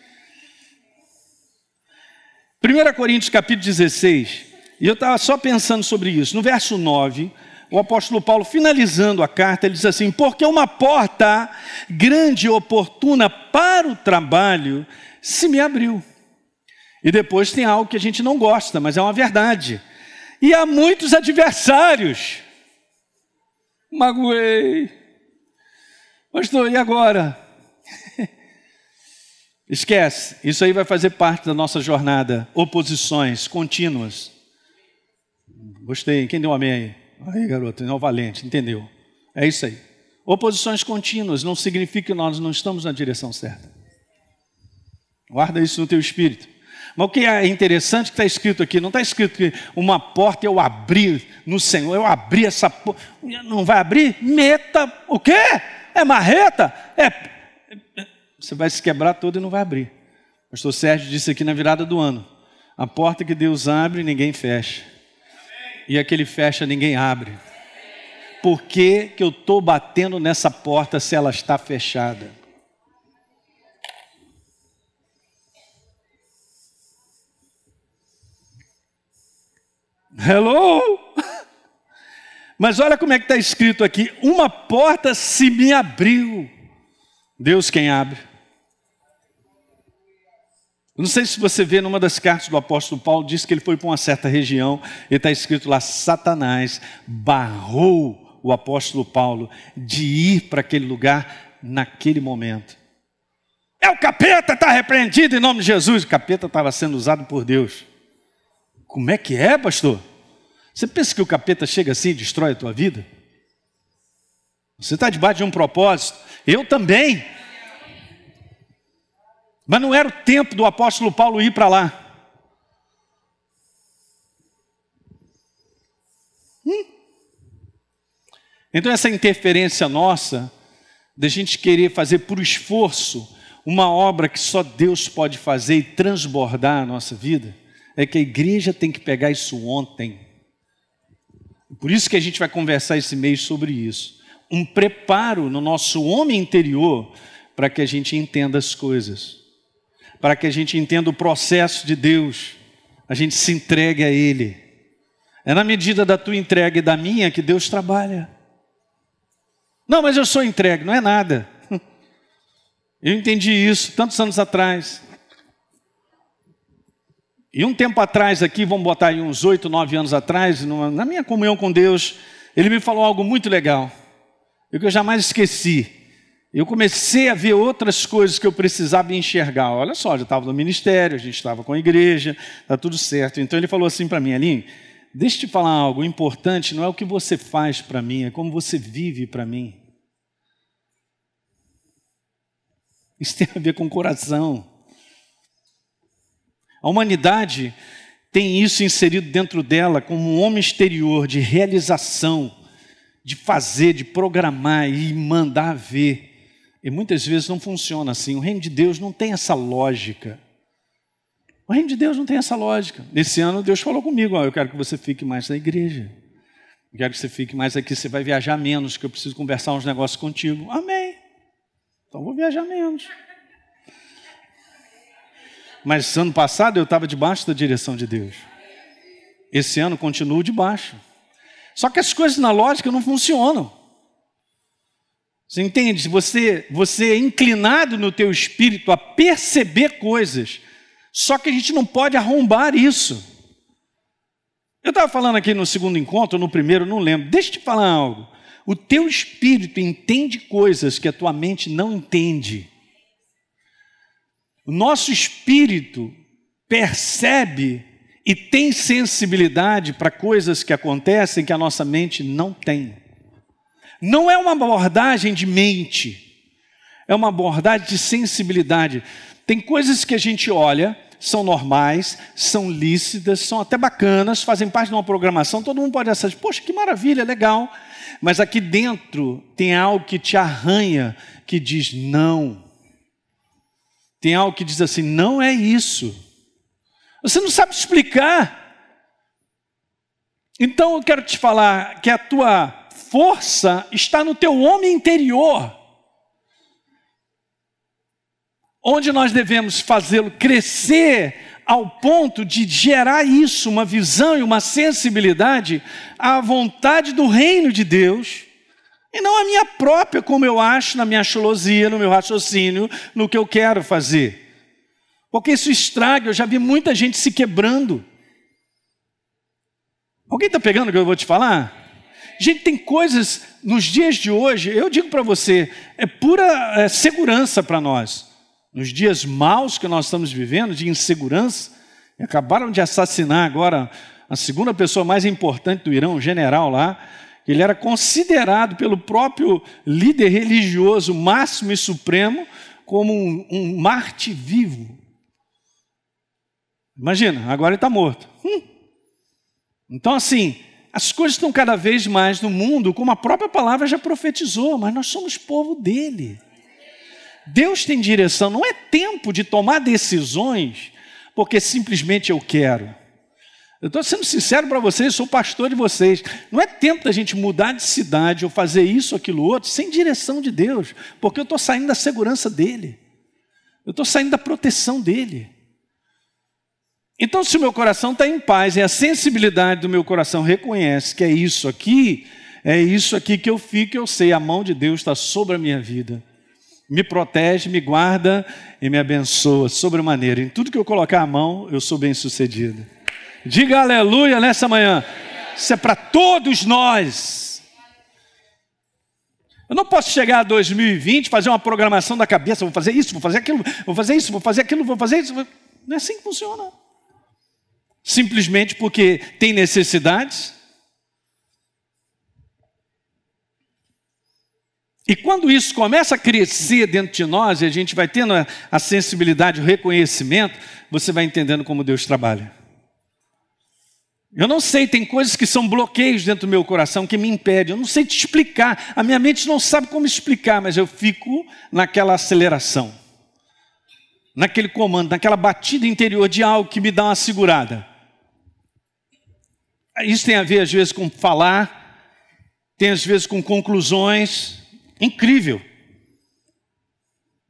1 2.65 2.95
Coríntios 2.95 3.29
capítulo 3.29 3.67
16, 3.67 4.47
e 4.81 4.87
eu 4.87 4.95
estava 4.95 5.19
só 5.19 5.37
pensando 5.37 5.83
sobre 5.83 6.09
isso. 6.09 6.35
No 6.35 6.41
verso 6.41 6.79
9, 6.79 7.31
o 7.71 7.79
apóstolo 7.79 8.23
Paulo, 8.23 8.43
finalizando 8.43 9.23
a 9.23 9.29
carta, 9.29 9.67
ele 9.67 9.75
diz 9.75 9.85
assim: 9.85 10.11
Porque 10.11 10.47
uma 10.47 10.67
porta 10.67 11.51
grande 11.91 12.47
e 12.47 12.49
oportuna 12.49 13.29
para 13.29 13.87
o 13.87 13.95
trabalho 13.95 14.87
se 15.21 15.47
me 15.47 15.61
abriu. 15.61 16.03
E 17.03 17.13
depois 17.13 17.53
tem 17.53 17.67
algo 17.67 17.91
que 17.91 17.99
a 17.99 18.01
gente 18.01 18.23
não 18.23 18.39
gosta, 18.39 18.81
mas 18.81 18.97
é 18.97 19.03
uma 19.03 19.13
verdade. 19.13 19.79
E 20.41 20.55
há 20.55 20.65
muitos 20.65 21.13
adversários. 21.13 22.39
Magoei. 23.93 24.91
Pastor, 26.33 26.71
e 26.71 26.79
agora? 26.79 27.44
Esquece, 29.69 30.37
isso 30.45 30.63
aí 30.65 30.73
vai 30.73 30.85
fazer 30.85 31.11
parte 31.11 31.47
da 31.47 31.55
nossa 31.55 31.81
jornada. 31.81 32.47
Oposições 32.55 33.49
contínuas. 33.49 34.31
Gostei, 35.85 36.27
quem 36.27 36.41
deu 36.41 36.51
um 36.51 36.55
amém 36.55 36.73
aí? 36.73 36.95
Aí, 37.33 37.47
garoto, 37.47 37.83
não 37.85 37.99
valente, 37.99 38.47
entendeu? 38.47 38.87
É 39.35 39.47
isso 39.47 39.65
aí. 39.65 39.79
Oposições 40.27 40.83
contínuas 40.83 41.43
não 41.43 41.55
significa 41.55 42.09
que 42.09 42.15
nós 42.15 42.39
não 42.39 42.51
estamos 42.51 42.85
na 42.85 42.93
direção 42.93 43.33
certa. 43.33 43.73
Guarda 45.31 45.61
isso 45.61 45.81
no 45.81 45.87
teu 45.87 45.99
espírito. 45.99 46.47
Mas 46.97 47.07
o 47.07 47.11
que 47.11 47.27
é 47.27 47.47
interessante 47.47 48.07
que 48.07 48.13
está 48.13 48.25
escrito 48.25 48.63
aqui, 48.63 48.81
não 48.81 48.89
está 48.89 49.01
escrito 49.01 49.37
que 49.37 49.53
uma 49.75 49.99
porta 49.99 50.47
eu 50.47 50.61
abri 50.61 51.27
no 51.45 51.59
Senhor, 51.59 51.95
eu 51.95 52.07
abri 52.07 52.47
essa 52.47 52.71
porta, 52.71 53.03
não 53.45 53.65
vai 53.65 53.79
abrir? 53.79 54.17
Meta, 54.23 54.93
o 55.09 55.19
quê? 55.19 55.33
É 55.95 56.05
marreta? 56.05 56.73
É, 56.97 57.11
você 58.45 58.55
vai 58.55 58.71
se 58.71 58.83
quebrar 58.83 59.15
todo 59.15 59.39
e 59.39 59.43
não 59.43 59.51
vai 59.51 59.63
abrir. 59.63 59.93
O 60.49 60.51
pastor 60.51 60.73
Sérgio 60.73 61.11
disse 61.11 61.31
aqui 61.31 61.43
na 61.45 61.53
virada 61.53 61.85
do 61.85 61.99
ano, 61.99 62.27
a 62.77 62.87
porta 62.87 63.25
que 63.25 63.35
Deus 63.35 63.69
abre, 63.69 64.03
ninguém 64.03 64.33
fecha. 64.33 64.85
E 65.89 65.99
aquele 65.99 66.25
fecha, 66.25 66.67
ninguém 66.67 66.97
abre. 66.97 67.33
Por 68.43 68.63
que, 68.63 69.09
que 69.09 69.23
eu 69.23 69.31
estou 69.31 69.61
batendo 69.61 70.21
nessa 70.21 70.51
porta 70.51 71.01
se 71.01 71.15
ela 71.15 71.31
está 71.31 71.57
fechada? 71.57 72.31
Hello? 80.19 80.81
Mas 82.59 82.79
olha 82.79 82.97
como 82.97 83.13
é 83.13 83.19
que 83.19 83.25
está 83.25 83.37
escrito 83.37 83.83
aqui: 83.83 84.13
uma 84.23 84.49
porta 84.49 85.15
se 85.15 85.51
me 85.51 85.73
abriu. 85.73 86.49
Deus 87.39 87.71
quem 87.71 87.91
abre. 87.91 88.34
Não 90.97 91.07
sei 91.07 91.27
se 91.27 91.41
você 91.41 91.65
vê 91.65 91.81
numa 91.81 91.99
das 91.99 92.19
cartas 92.21 92.49
do 92.49 92.57
apóstolo 92.57 93.01
Paulo, 93.01 93.27
diz 93.27 93.45
que 93.45 93.53
ele 93.53 93.61
foi 93.61 93.77
para 93.77 93.89
uma 93.89 93.97
certa 93.97 94.29
região, 94.29 94.81
e 95.11 95.17
está 95.17 95.31
escrito 95.31 95.69
lá: 95.69 95.81
Satanás 95.81 96.81
barrou 97.07 98.41
o 98.43 98.53
apóstolo 98.53 99.05
Paulo 99.05 99.51
de 99.77 100.05
ir 100.05 100.41
para 100.43 100.61
aquele 100.61 100.87
lugar 100.87 101.59
naquele 101.63 102.21
momento. 102.21 102.77
É 103.81 103.91
o 103.91 103.99
capeta, 103.99 104.53
está 104.53 104.71
repreendido 104.71 105.37
em 105.37 105.41
nome 105.41 105.61
de 105.61 105.67
Jesus. 105.67 106.05
O 106.05 106.09
capeta 106.09 106.47
estava 106.47 106.71
sendo 106.71 106.97
usado 106.97 107.25
por 107.25 107.45
Deus. 107.45 107.85
Como 108.87 109.11
é 109.11 109.19
que 109.19 109.37
é, 109.37 109.59
pastor? 109.59 110.01
Você 110.73 110.87
pensa 110.87 111.15
que 111.15 111.23
o 111.23 111.27
capeta 111.27 111.67
chega 111.67 111.93
assim 111.93 112.11
e 112.11 112.15
destrói 112.15 112.53
a 112.53 112.55
tua 112.57 112.73
vida? 112.73 113.05
Você 114.79 114.95
está 114.95 115.11
debaixo 115.11 115.39
de 115.39 115.45
um 115.45 115.51
propósito. 115.51 116.19
Eu 116.47 116.65
também. 116.65 117.25
Mas 119.67 119.81
não 119.81 119.95
era 119.95 120.09
o 120.09 120.25
tempo 120.25 120.55
do 120.55 120.65
apóstolo 120.65 121.11
Paulo 121.11 121.41
ir 121.41 121.53
para 121.53 121.69
lá. 121.69 122.01
Hum? 126.67 126.85
Então, 128.73 128.93
essa 128.93 129.09
interferência 129.09 129.89
nossa, 129.89 130.53
da 131.17 131.29
gente 131.29 131.59
querer 131.59 131.91
fazer 131.91 132.21
por 132.21 132.41
esforço 132.41 133.35
uma 133.65 133.89
obra 133.89 134.29
que 134.29 134.39
só 134.39 134.63
Deus 134.63 135.09
pode 135.09 135.39
fazer 135.39 135.77
e 135.77 135.83
transbordar 135.83 136.83
a 136.83 136.87
nossa 136.87 137.15
vida, 137.15 137.57
é 137.97 138.05
que 138.05 138.19
a 138.19 138.21
igreja 138.21 138.73
tem 138.73 138.91
que 138.93 139.01
pegar 139.01 139.31
isso 139.31 139.67
ontem. 139.67 140.21
Por 141.81 141.91
isso 141.91 142.11
que 142.11 142.17
a 142.17 142.21
gente 142.21 142.39
vai 142.39 142.49
conversar 142.49 142.99
esse 142.99 143.17
mês 143.17 143.41
sobre 143.41 143.73
isso. 143.73 144.21
Um 144.51 144.65
preparo 144.65 145.49
no 145.49 145.61
nosso 145.61 146.03
homem 146.05 146.41
interior 146.41 147.13
para 147.57 147.71
que 147.71 147.81
a 147.81 147.87
gente 147.87 148.17
entenda 148.17 148.59
as 148.59 148.75
coisas, 148.75 149.44
para 150.25 150.35
que 150.35 150.47
a 150.47 150.51
gente 150.51 150.79
entenda 150.79 151.11
o 151.11 151.13
processo 151.13 151.87
de 151.87 151.95
Deus, 151.95 152.57
a 153.07 153.13
gente 153.13 153.35
se 153.35 153.53
entregue 153.53 154.03
a 154.03 154.11
Ele. 154.11 154.57
É 155.45 155.53
na 155.53 155.63
medida 155.63 156.03
da 156.03 156.17
tua 156.17 156.35
entrega 156.35 156.79
e 156.79 156.81
da 156.81 156.97
minha 156.97 157.31
que 157.31 157.43
Deus 157.43 157.69
trabalha. 157.69 158.31
Não, 159.87 160.01
mas 160.01 160.17
eu 160.17 160.25
sou 160.25 160.43
entregue, 160.43 160.83
não 160.83 160.95
é 160.95 161.01
nada. 161.03 161.47
Eu 163.03 163.13
entendi 163.13 163.53
isso 163.53 163.93
tantos 163.93 164.19
anos 164.19 164.39
atrás. 164.39 165.03
E 167.53 167.63
um 167.63 167.75
tempo 167.75 168.01
atrás 168.01 168.43
aqui, 168.43 168.65
vamos 168.65 168.83
botar 168.83 169.09
aí 169.09 169.21
uns 169.21 169.45
oito, 169.45 169.69
nove 169.69 169.95
anos 169.95 170.15
atrás, 170.15 170.65
numa, 170.65 170.91
na 170.91 171.05
minha 171.05 171.23
comunhão 171.23 171.55
com 171.55 171.71
Deus, 171.71 172.15
ele 172.57 172.71
me 172.71 172.81
falou 172.81 173.05
algo 173.05 173.23
muito 173.23 173.51
legal, 173.51 173.93
e 174.73 174.79
que 174.79 174.87
eu 174.87 174.91
jamais 174.91 175.21
esqueci. 175.21 176.04
Eu 176.55 176.65
comecei 176.65 177.29
a 177.29 177.35
ver 177.35 177.53
outras 177.53 178.07
coisas 178.07 178.39
que 178.39 178.47
eu 178.47 178.53
precisava 178.53 179.13
enxergar. 179.13 179.73
Olha 179.73 179.93
só, 179.93 180.17
já 180.17 180.23
estava 180.23 180.47
no 180.47 180.53
ministério, 180.53 181.17
a 181.17 181.19
gente 181.19 181.35
estava 181.35 181.65
com 181.65 181.73
a 181.73 181.79
igreja, 181.81 182.37
está 182.61 182.77
tudo 182.77 182.97
certo. 182.97 183.41
Então 183.41 183.59
ele 183.59 183.67
falou 183.67 183.89
assim 183.89 184.07
para 184.07 184.21
mim, 184.21 184.35
Aline, 184.35 184.65
deixa 185.13 185.35
eu 185.35 185.41
te 185.41 185.47
falar 185.49 185.71
algo 185.71 186.05
importante, 186.05 186.73
não 186.73 186.85
é 186.85 186.87
o 186.87 186.95
que 186.95 187.05
você 187.05 187.37
faz 187.37 187.83
para 187.83 188.01
mim, 188.01 188.23
é 188.23 188.31
como 188.31 188.53
você 188.53 188.79
vive 188.79 189.27
para 189.27 189.45
mim. 189.45 189.75
Isso 193.19 193.37
tem 193.37 193.49
a 193.53 193.59
ver 193.59 193.75
com 193.75 193.87
o 193.87 193.91
coração. 193.91 194.65
A 196.81 196.89
humanidade 196.89 197.75
tem 198.31 198.63
isso 198.63 198.85
inserido 198.85 199.29
dentro 199.29 199.61
dela 199.61 200.01
como 200.01 200.31
um 200.31 200.41
homem 200.41 200.61
exterior 200.61 201.27
de 201.27 201.41
realização, 201.41 202.55
de 203.25 203.35
fazer, 203.35 203.93
de 203.93 204.05
programar 204.05 204.89
e 204.89 205.13
mandar 205.13 205.75
ver. 205.75 206.34
E 206.85 206.91
muitas 206.91 207.27
vezes 207.27 207.49
não 207.49 207.59
funciona 207.59 208.13
assim. 208.13 208.37
O 208.37 208.41
reino 208.41 208.61
de 208.61 208.69
Deus 208.69 208.99
não 208.99 209.11
tem 209.11 209.33
essa 209.33 209.55
lógica. 209.55 210.39
O 211.67 211.73
reino 211.73 211.89
de 211.89 211.97
Deus 211.97 212.19
não 212.19 212.27
tem 212.27 212.37
essa 212.37 212.55
lógica. 212.55 213.03
Nesse 213.11 213.41
ano 213.41 213.63
Deus 213.63 213.81
falou 213.81 214.03
comigo: 214.03 214.37
ó, 214.37 214.45
eu 214.45 214.53
quero 214.53 214.69
que 214.69 214.77
você 214.77 214.99
fique 214.99 215.25
mais 215.25 215.49
na 215.49 215.57
igreja. 215.57 216.13
Eu 216.93 216.99
quero 216.99 217.15
que 217.15 217.19
você 217.19 217.29
fique 217.29 217.57
mais 217.57 217.75
aqui. 217.75 217.97
Você 217.97 218.07
vai 218.07 218.23
viajar 218.23 218.59
menos, 218.59 218.99
que 218.99 219.07
eu 219.07 219.09
preciso 219.09 219.35
conversar 219.35 219.73
uns 219.73 219.87
negócios 219.87 220.21
contigo. 220.21 220.71
Amém. 220.71 221.17
Então 222.07 222.23
vou 222.23 222.35
viajar 222.35 222.65
menos. 222.65 223.09
Mas 225.83 226.15
ano 226.19 226.35
passado 226.35 226.79
eu 226.79 226.85
estava 226.85 227.07
debaixo 227.07 227.47
da 227.47 227.55
direção 227.55 227.97
de 227.97 228.07
Deus. 228.07 228.35
Esse 229.51 229.81
ano 229.81 229.97
continuo 229.97 230.43
debaixo. 230.43 230.97
Só 231.75 231.89
que 231.89 231.99
as 231.99 232.13
coisas 232.13 232.37
na 232.37 232.51
lógica 232.51 232.93
não 232.93 233.01
funcionam. 233.01 233.84
Você 235.49 235.63
entende? 235.63 236.03
Se 236.03 236.09
você, 236.09 236.67
você 236.71 237.13
é 237.13 237.17
inclinado 237.17 237.99
no 237.99 238.11
teu 238.11 238.31
espírito 238.31 238.91
a 238.91 238.97
perceber 238.97 239.99
coisas, 239.99 240.61
só 241.13 241.39
que 241.39 241.49
a 241.49 241.53
gente 241.53 241.73
não 241.73 241.85
pode 241.85 242.17
arrombar 242.17 242.75
isso. 242.75 243.33
Eu 244.83 244.91
estava 244.91 245.09
falando 245.09 245.37
aqui 245.37 245.55
no 245.55 245.65
segundo 245.65 245.97
encontro, 245.97 246.39
no 246.39 246.49
primeiro, 246.49 246.85
não 246.85 246.99
lembro. 246.99 247.31
Deixa 247.31 247.49
eu 247.49 247.53
te 247.53 247.61
falar 247.61 247.89
algo. 247.89 248.29
O 248.67 248.75
teu 248.75 249.07
espírito 249.07 249.79
entende 249.79 250.41
coisas 250.41 250.99
que 250.99 251.09
a 251.09 251.13
tua 251.13 251.33
mente 251.33 251.71
não 251.71 251.93
entende. 251.93 252.69
O 254.67 254.73
nosso 254.73 255.13
espírito 255.13 256.13
percebe 256.69 257.85
e 258.27 258.35
tem 258.35 258.73
sensibilidade 258.73 259.93
para 259.93 260.11
coisas 260.11 260.63
que 260.63 260.73
acontecem 260.73 261.45
que 261.45 261.53
a 261.53 261.59
nossa 261.59 261.85
mente 261.85 262.23
não 262.23 262.53
tem. 262.53 263.04
Não 264.01 264.31
é 264.31 264.37
uma 264.37 264.53
abordagem 264.53 265.33
de 265.35 265.47
mente, 265.47 266.45
é 267.07 267.15
uma 267.15 267.29
abordagem 267.29 267.87
de 267.87 267.99
sensibilidade. 267.99 269.03
Tem 269.47 269.61
coisas 269.61 270.05
que 270.05 270.15
a 270.15 270.19
gente 270.19 270.51
olha, 270.51 270.99
são 271.21 271.43
normais, 271.43 272.19
são 272.35 272.71
lícitas, 272.71 273.41
são 273.41 273.61
até 273.61 273.79
bacanas, 273.79 274.43
fazem 274.43 274.69
parte 274.69 274.89
de 274.89 274.95
uma 274.95 275.03
programação, 275.03 275.63
todo 275.63 275.81
mundo 275.81 275.93
pode 275.93 276.11
achar, 276.11 276.31
poxa, 276.33 276.61
que 276.61 276.73
maravilha, 276.73 277.25
legal. 277.25 277.73
Mas 278.21 278.41
aqui 278.41 278.61
dentro 278.61 279.43
tem 279.57 279.75
algo 279.75 280.05
que 280.05 280.19
te 280.19 280.37
arranha, 280.37 281.17
que 281.47 281.59
diz 281.59 281.93
não. 281.93 282.63
Tem 284.21 284.35
algo 284.35 284.57
que 284.57 284.65
diz 284.65 284.81
assim: 284.81 285.03
não 285.03 285.41
é 285.41 285.53
isso. 285.53 286.15
Você 287.23 287.41
não 287.41 287.51
sabe 287.51 287.75
explicar. 287.75 288.63
Então 290.59 290.95
eu 290.95 291.03
quero 291.03 291.23
te 291.23 291.37
falar 291.37 292.01
que 292.01 292.09
a 292.09 292.19
tua 292.19 292.84
força 293.15 293.87
está 293.93 294.25
no 294.25 294.35
teu 294.35 294.61
homem 294.61 294.93
interior. 294.93 295.73
Onde 298.85 299.13
nós 299.13 299.31
devemos 299.31 299.79
fazê-lo 299.79 300.33
crescer 300.33 301.61
ao 301.65 301.89
ponto 302.01 302.45
de 302.45 302.67
gerar 302.67 303.23
isso, 303.23 303.71
uma 303.71 303.85
visão 303.85 304.37
e 304.37 304.43
uma 304.43 304.59
sensibilidade 304.59 305.81
à 306.19 306.41
vontade 306.41 307.13
do 307.13 307.29
reino 307.29 307.71
de 307.71 307.85
Deus 307.85 308.47
e 309.13 309.21
não 309.21 309.43
a 309.43 309.45
minha 309.45 309.65
própria, 309.65 310.21
como 310.21 310.45
eu 310.45 310.59
acho, 310.59 310.97
na 310.97 311.05
minha 311.05 311.23
chulosia, 311.23 311.89
no 311.89 312.01
meu 312.01 312.11
raciocínio, 312.11 312.91
no 313.15 313.29
que 313.29 313.39
eu 313.39 313.47
quero 313.47 313.81
fazer. 313.85 314.45
Porque 315.31 315.53
isso 315.53 315.71
estraga, 315.71 316.31
eu 316.31 316.35
já 316.35 316.47
vi 316.47 316.59
muita 316.59 316.93
gente 316.97 317.17
se 317.17 317.31
quebrando. 317.31 318.05
Alguém 320.29 320.49
está 320.49 320.59
pegando 320.59 320.89
o 320.89 320.93
que 320.93 320.99
eu 320.99 321.05
vou 321.05 321.15
te 321.15 321.25
falar? 321.25 321.84
Gente, 322.45 322.61
tem 322.61 322.77
coisas 322.77 323.41
nos 323.63 323.85
dias 323.85 324.17
de 324.17 324.31
hoje, 324.31 324.69
eu 324.69 324.91
digo 324.91 325.09
para 325.09 325.23
você, 325.23 325.73
é 325.97 326.05
pura 326.05 326.45
é, 326.79 326.89
segurança 326.91 327.63
para 327.63 327.81
nós. 327.81 328.29
Nos 328.71 328.93
dias 328.93 329.25
maus 329.25 329.79
que 329.79 329.89
nós 329.89 330.05
estamos 330.05 330.31
vivendo, 330.31 330.75
de 330.75 330.87
insegurança, 330.87 331.71
acabaram 332.21 332.71
de 332.71 332.83
assassinar 332.83 333.47
agora 333.47 333.91
a 334.29 334.37
segunda 334.37 334.75
pessoa 334.75 335.07
mais 335.07 335.25
importante 335.25 335.85
do 335.85 335.93
Irão, 335.95 336.17
um 336.17 336.21
general 336.21 336.69
lá, 336.69 337.03
ele 337.49 337.63
era 337.63 337.75
considerado 337.75 338.77
pelo 338.77 338.99
próprio 338.99 339.63
líder 339.87 340.29
religioso 340.29 341.15
máximo 341.15 341.73
e 341.73 341.79
supremo 341.79 342.47
como 342.85 343.11
um, 343.11 343.47
um 343.51 343.81
Marte 343.81 344.35
vivo. 344.35 344.99
Imagina, 346.95 347.51
agora 347.51 347.71
ele 347.71 347.77
está 347.77 347.89
morto. 347.89 348.29
Hum. 348.45 348.61
Então, 349.89 350.13
assim, 350.13 350.61
as 350.95 351.11
coisas 351.11 351.35
estão 351.35 351.51
cada 351.51 351.75
vez 351.75 352.07
mais 352.07 352.41
no 352.41 352.49
mundo, 352.49 352.95
como 352.95 353.11
a 353.11 353.17
própria 353.17 353.49
palavra 353.49 353.85
já 353.85 353.99
profetizou, 353.99 354.79
mas 354.79 354.95
nós 354.95 355.09
somos 355.09 355.37
povo 355.37 355.75
dele. 355.75 356.39
Deus 357.45 357.85
tem 357.85 358.01
direção, 358.01 358.49
não 358.49 358.65
é 358.65 358.73
tempo 358.73 359.33
de 359.33 359.43
tomar 359.43 359.81
decisões 359.81 360.93
porque 361.35 361.59
simplesmente 361.61 362.31
eu 362.31 362.41
quero. 362.41 362.95
Eu 363.83 363.89
estou 363.89 364.03
sendo 364.03 364.25
sincero 364.25 364.69
para 364.69 364.79
vocês, 364.79 365.15
sou 365.15 365.27
pastor 365.27 365.69
de 365.69 365.75
vocês. 365.75 366.23
Não 366.51 366.61
é 366.61 366.67
tempo 366.67 367.05
da 367.05 367.13
gente 367.13 367.37
mudar 367.37 367.73
de 367.73 367.83
cidade 367.83 368.45
ou 368.45 368.51
fazer 368.51 368.85
isso, 368.85 369.17
aquilo, 369.17 369.43
outro, 369.43 369.69
sem 369.69 369.91
direção 369.91 370.41
de 370.41 370.51
Deus, 370.51 370.95
porque 371.21 371.41
eu 371.41 371.43
estou 371.43 371.59
saindo 371.59 371.89
da 371.89 371.95
segurança 371.95 372.49
dele, 372.49 372.99
eu 373.85 373.91
estou 373.91 374.05
saindo 374.05 374.31
da 374.31 374.39
proteção 374.39 375.01
dele. 375.01 375.54
Então, 377.19 377.45
se 377.45 377.57
o 377.57 377.61
meu 377.61 377.73
coração 377.73 378.13
está 378.13 378.27
em 378.27 378.41
paz 378.41 378.77
e 378.77 378.83
a 378.83 378.89
sensibilidade 378.89 379.83
do 379.83 379.89
meu 379.89 380.03
coração 380.03 380.43
reconhece 380.43 381.15
que 381.15 381.23
é 381.23 381.31
isso 381.31 381.69
aqui, 381.69 382.27
é 382.65 382.81
isso 382.81 383.15
aqui 383.15 383.39
que 383.39 383.49
eu 383.49 383.57
fico, 383.57 383.97
eu 383.97 384.07
sei, 384.07 384.33
a 384.33 384.41
mão 384.41 384.65
de 384.65 384.75
Deus 384.75 385.01
está 385.01 385.15
sobre 385.15 385.55
a 385.55 385.59
minha 385.59 385.81
vida. 385.81 386.21
Me 386.91 387.05
protege, 387.05 387.69
me 387.69 387.81
guarda 387.81 388.45
e 388.83 388.91
me 388.91 388.99
abençoa 388.99 389.69
sobremaneira. 389.69 390.41
Em 390.41 390.49
tudo 390.49 390.73
que 390.73 390.79
eu 390.79 390.85
colocar 390.85 391.21
a 391.21 391.27
mão, 391.27 391.69
eu 391.71 391.81
sou 391.81 391.97
bem 391.97 392.13
sucedido. 392.13 392.85
Diga 393.47 393.81
aleluia 393.81 394.41
nessa 394.41 394.67
manhã. 394.67 395.05
Isso 395.57 395.73
é 395.73 395.77
para 395.77 395.95
todos 395.95 396.65
nós. 396.65 397.63
Eu 399.69 399.77
não 399.77 399.85
posso 399.85 400.11
chegar 400.11 400.41
a 400.41 400.43
2020, 400.43 401.31
fazer 401.31 401.49
uma 401.49 401.61
programação 401.61 402.17
da 402.17 402.27
cabeça, 402.27 402.65
vou 402.65 402.73
fazer 402.73 402.93
isso, 402.93 403.13
vou 403.13 403.21
fazer 403.21 403.39
aquilo, 403.39 403.65
vou 403.87 403.95
fazer 403.95 404.17
isso, 404.17 404.33
vou 404.33 404.41
fazer 404.41 404.63
aquilo, 404.63 404.85
vou 404.85 404.97
fazer 404.97 405.19
isso. 405.19 405.33
Não 405.33 405.95
é 405.95 405.97
assim 405.97 406.17
que 406.17 406.23
funciona 406.23 406.84
simplesmente 408.05 408.75
porque 408.75 409.19
tem 409.39 409.55
necessidades. 409.55 410.53
E 415.09 415.17
quando 415.17 415.51
isso 415.51 415.75
começa 415.75 416.15
a 416.15 416.19
crescer 416.19 416.87
dentro 416.87 417.13
de 417.13 417.25
nós 417.25 417.63
e 417.63 417.67
a 417.67 417.71
gente 417.71 417.95
vai 417.95 418.07
tendo 418.07 418.35
a, 418.71 418.79
sensibilidade, 418.79 419.61
o 419.61 419.65
reconhecimento, 419.65 420.59
você 420.91 421.13
vai 421.13 421.25
entendendo 421.25 421.65
como 421.65 421.83
Deus 421.83 422.05
trabalha. 422.05 422.53
Eu 424.37 424.49
não 424.49 424.61
sei, 424.61 424.87
tem 424.87 425.05
coisas 425.05 425.37
que 425.37 425.47
são 425.47 425.69
bloqueios 425.69 426.25
dentro 426.25 426.47
do 426.47 426.51
meu 426.51 426.65
coração 426.65 427.07
que 427.07 427.17
me 427.17 427.29
impedem. 427.29 427.73
Eu 427.73 427.77
não 427.77 427.87
sei 427.87 428.05
te 428.05 428.19
explicar. 428.19 428.93
A 428.97 429.03
minha 429.03 429.19
mente 429.19 429.47
não 429.47 429.61
sabe 429.61 429.87
como 429.87 430.07
explicar, 430.07 430.61
mas 430.61 430.77
eu 430.77 430.87
fico 430.87 431.47
naquela 431.71 432.15
aceleração, 432.15 432.93
naquele 434.35 434.69
comando, 434.69 435.11
naquela 435.11 435.37
batida 435.37 435.87
interior 435.87 436.29
de 436.29 436.43
algo 436.43 436.69
que 436.69 436.81
me 436.81 436.91
dá 436.91 437.05
uma 437.05 437.15
segurada. 437.15 437.94
Isso 440.03 440.27
tem 440.27 440.35
a 440.35 440.43
ver, 440.43 440.61
às 440.61 440.73
vezes, 440.73 440.93
com 440.93 441.09
falar, 441.09 441.85
tem 442.77 442.91
às 442.91 443.05
vezes 443.05 443.27
com 443.27 443.43
conclusões. 443.43 444.59
Incrível. 445.01 445.61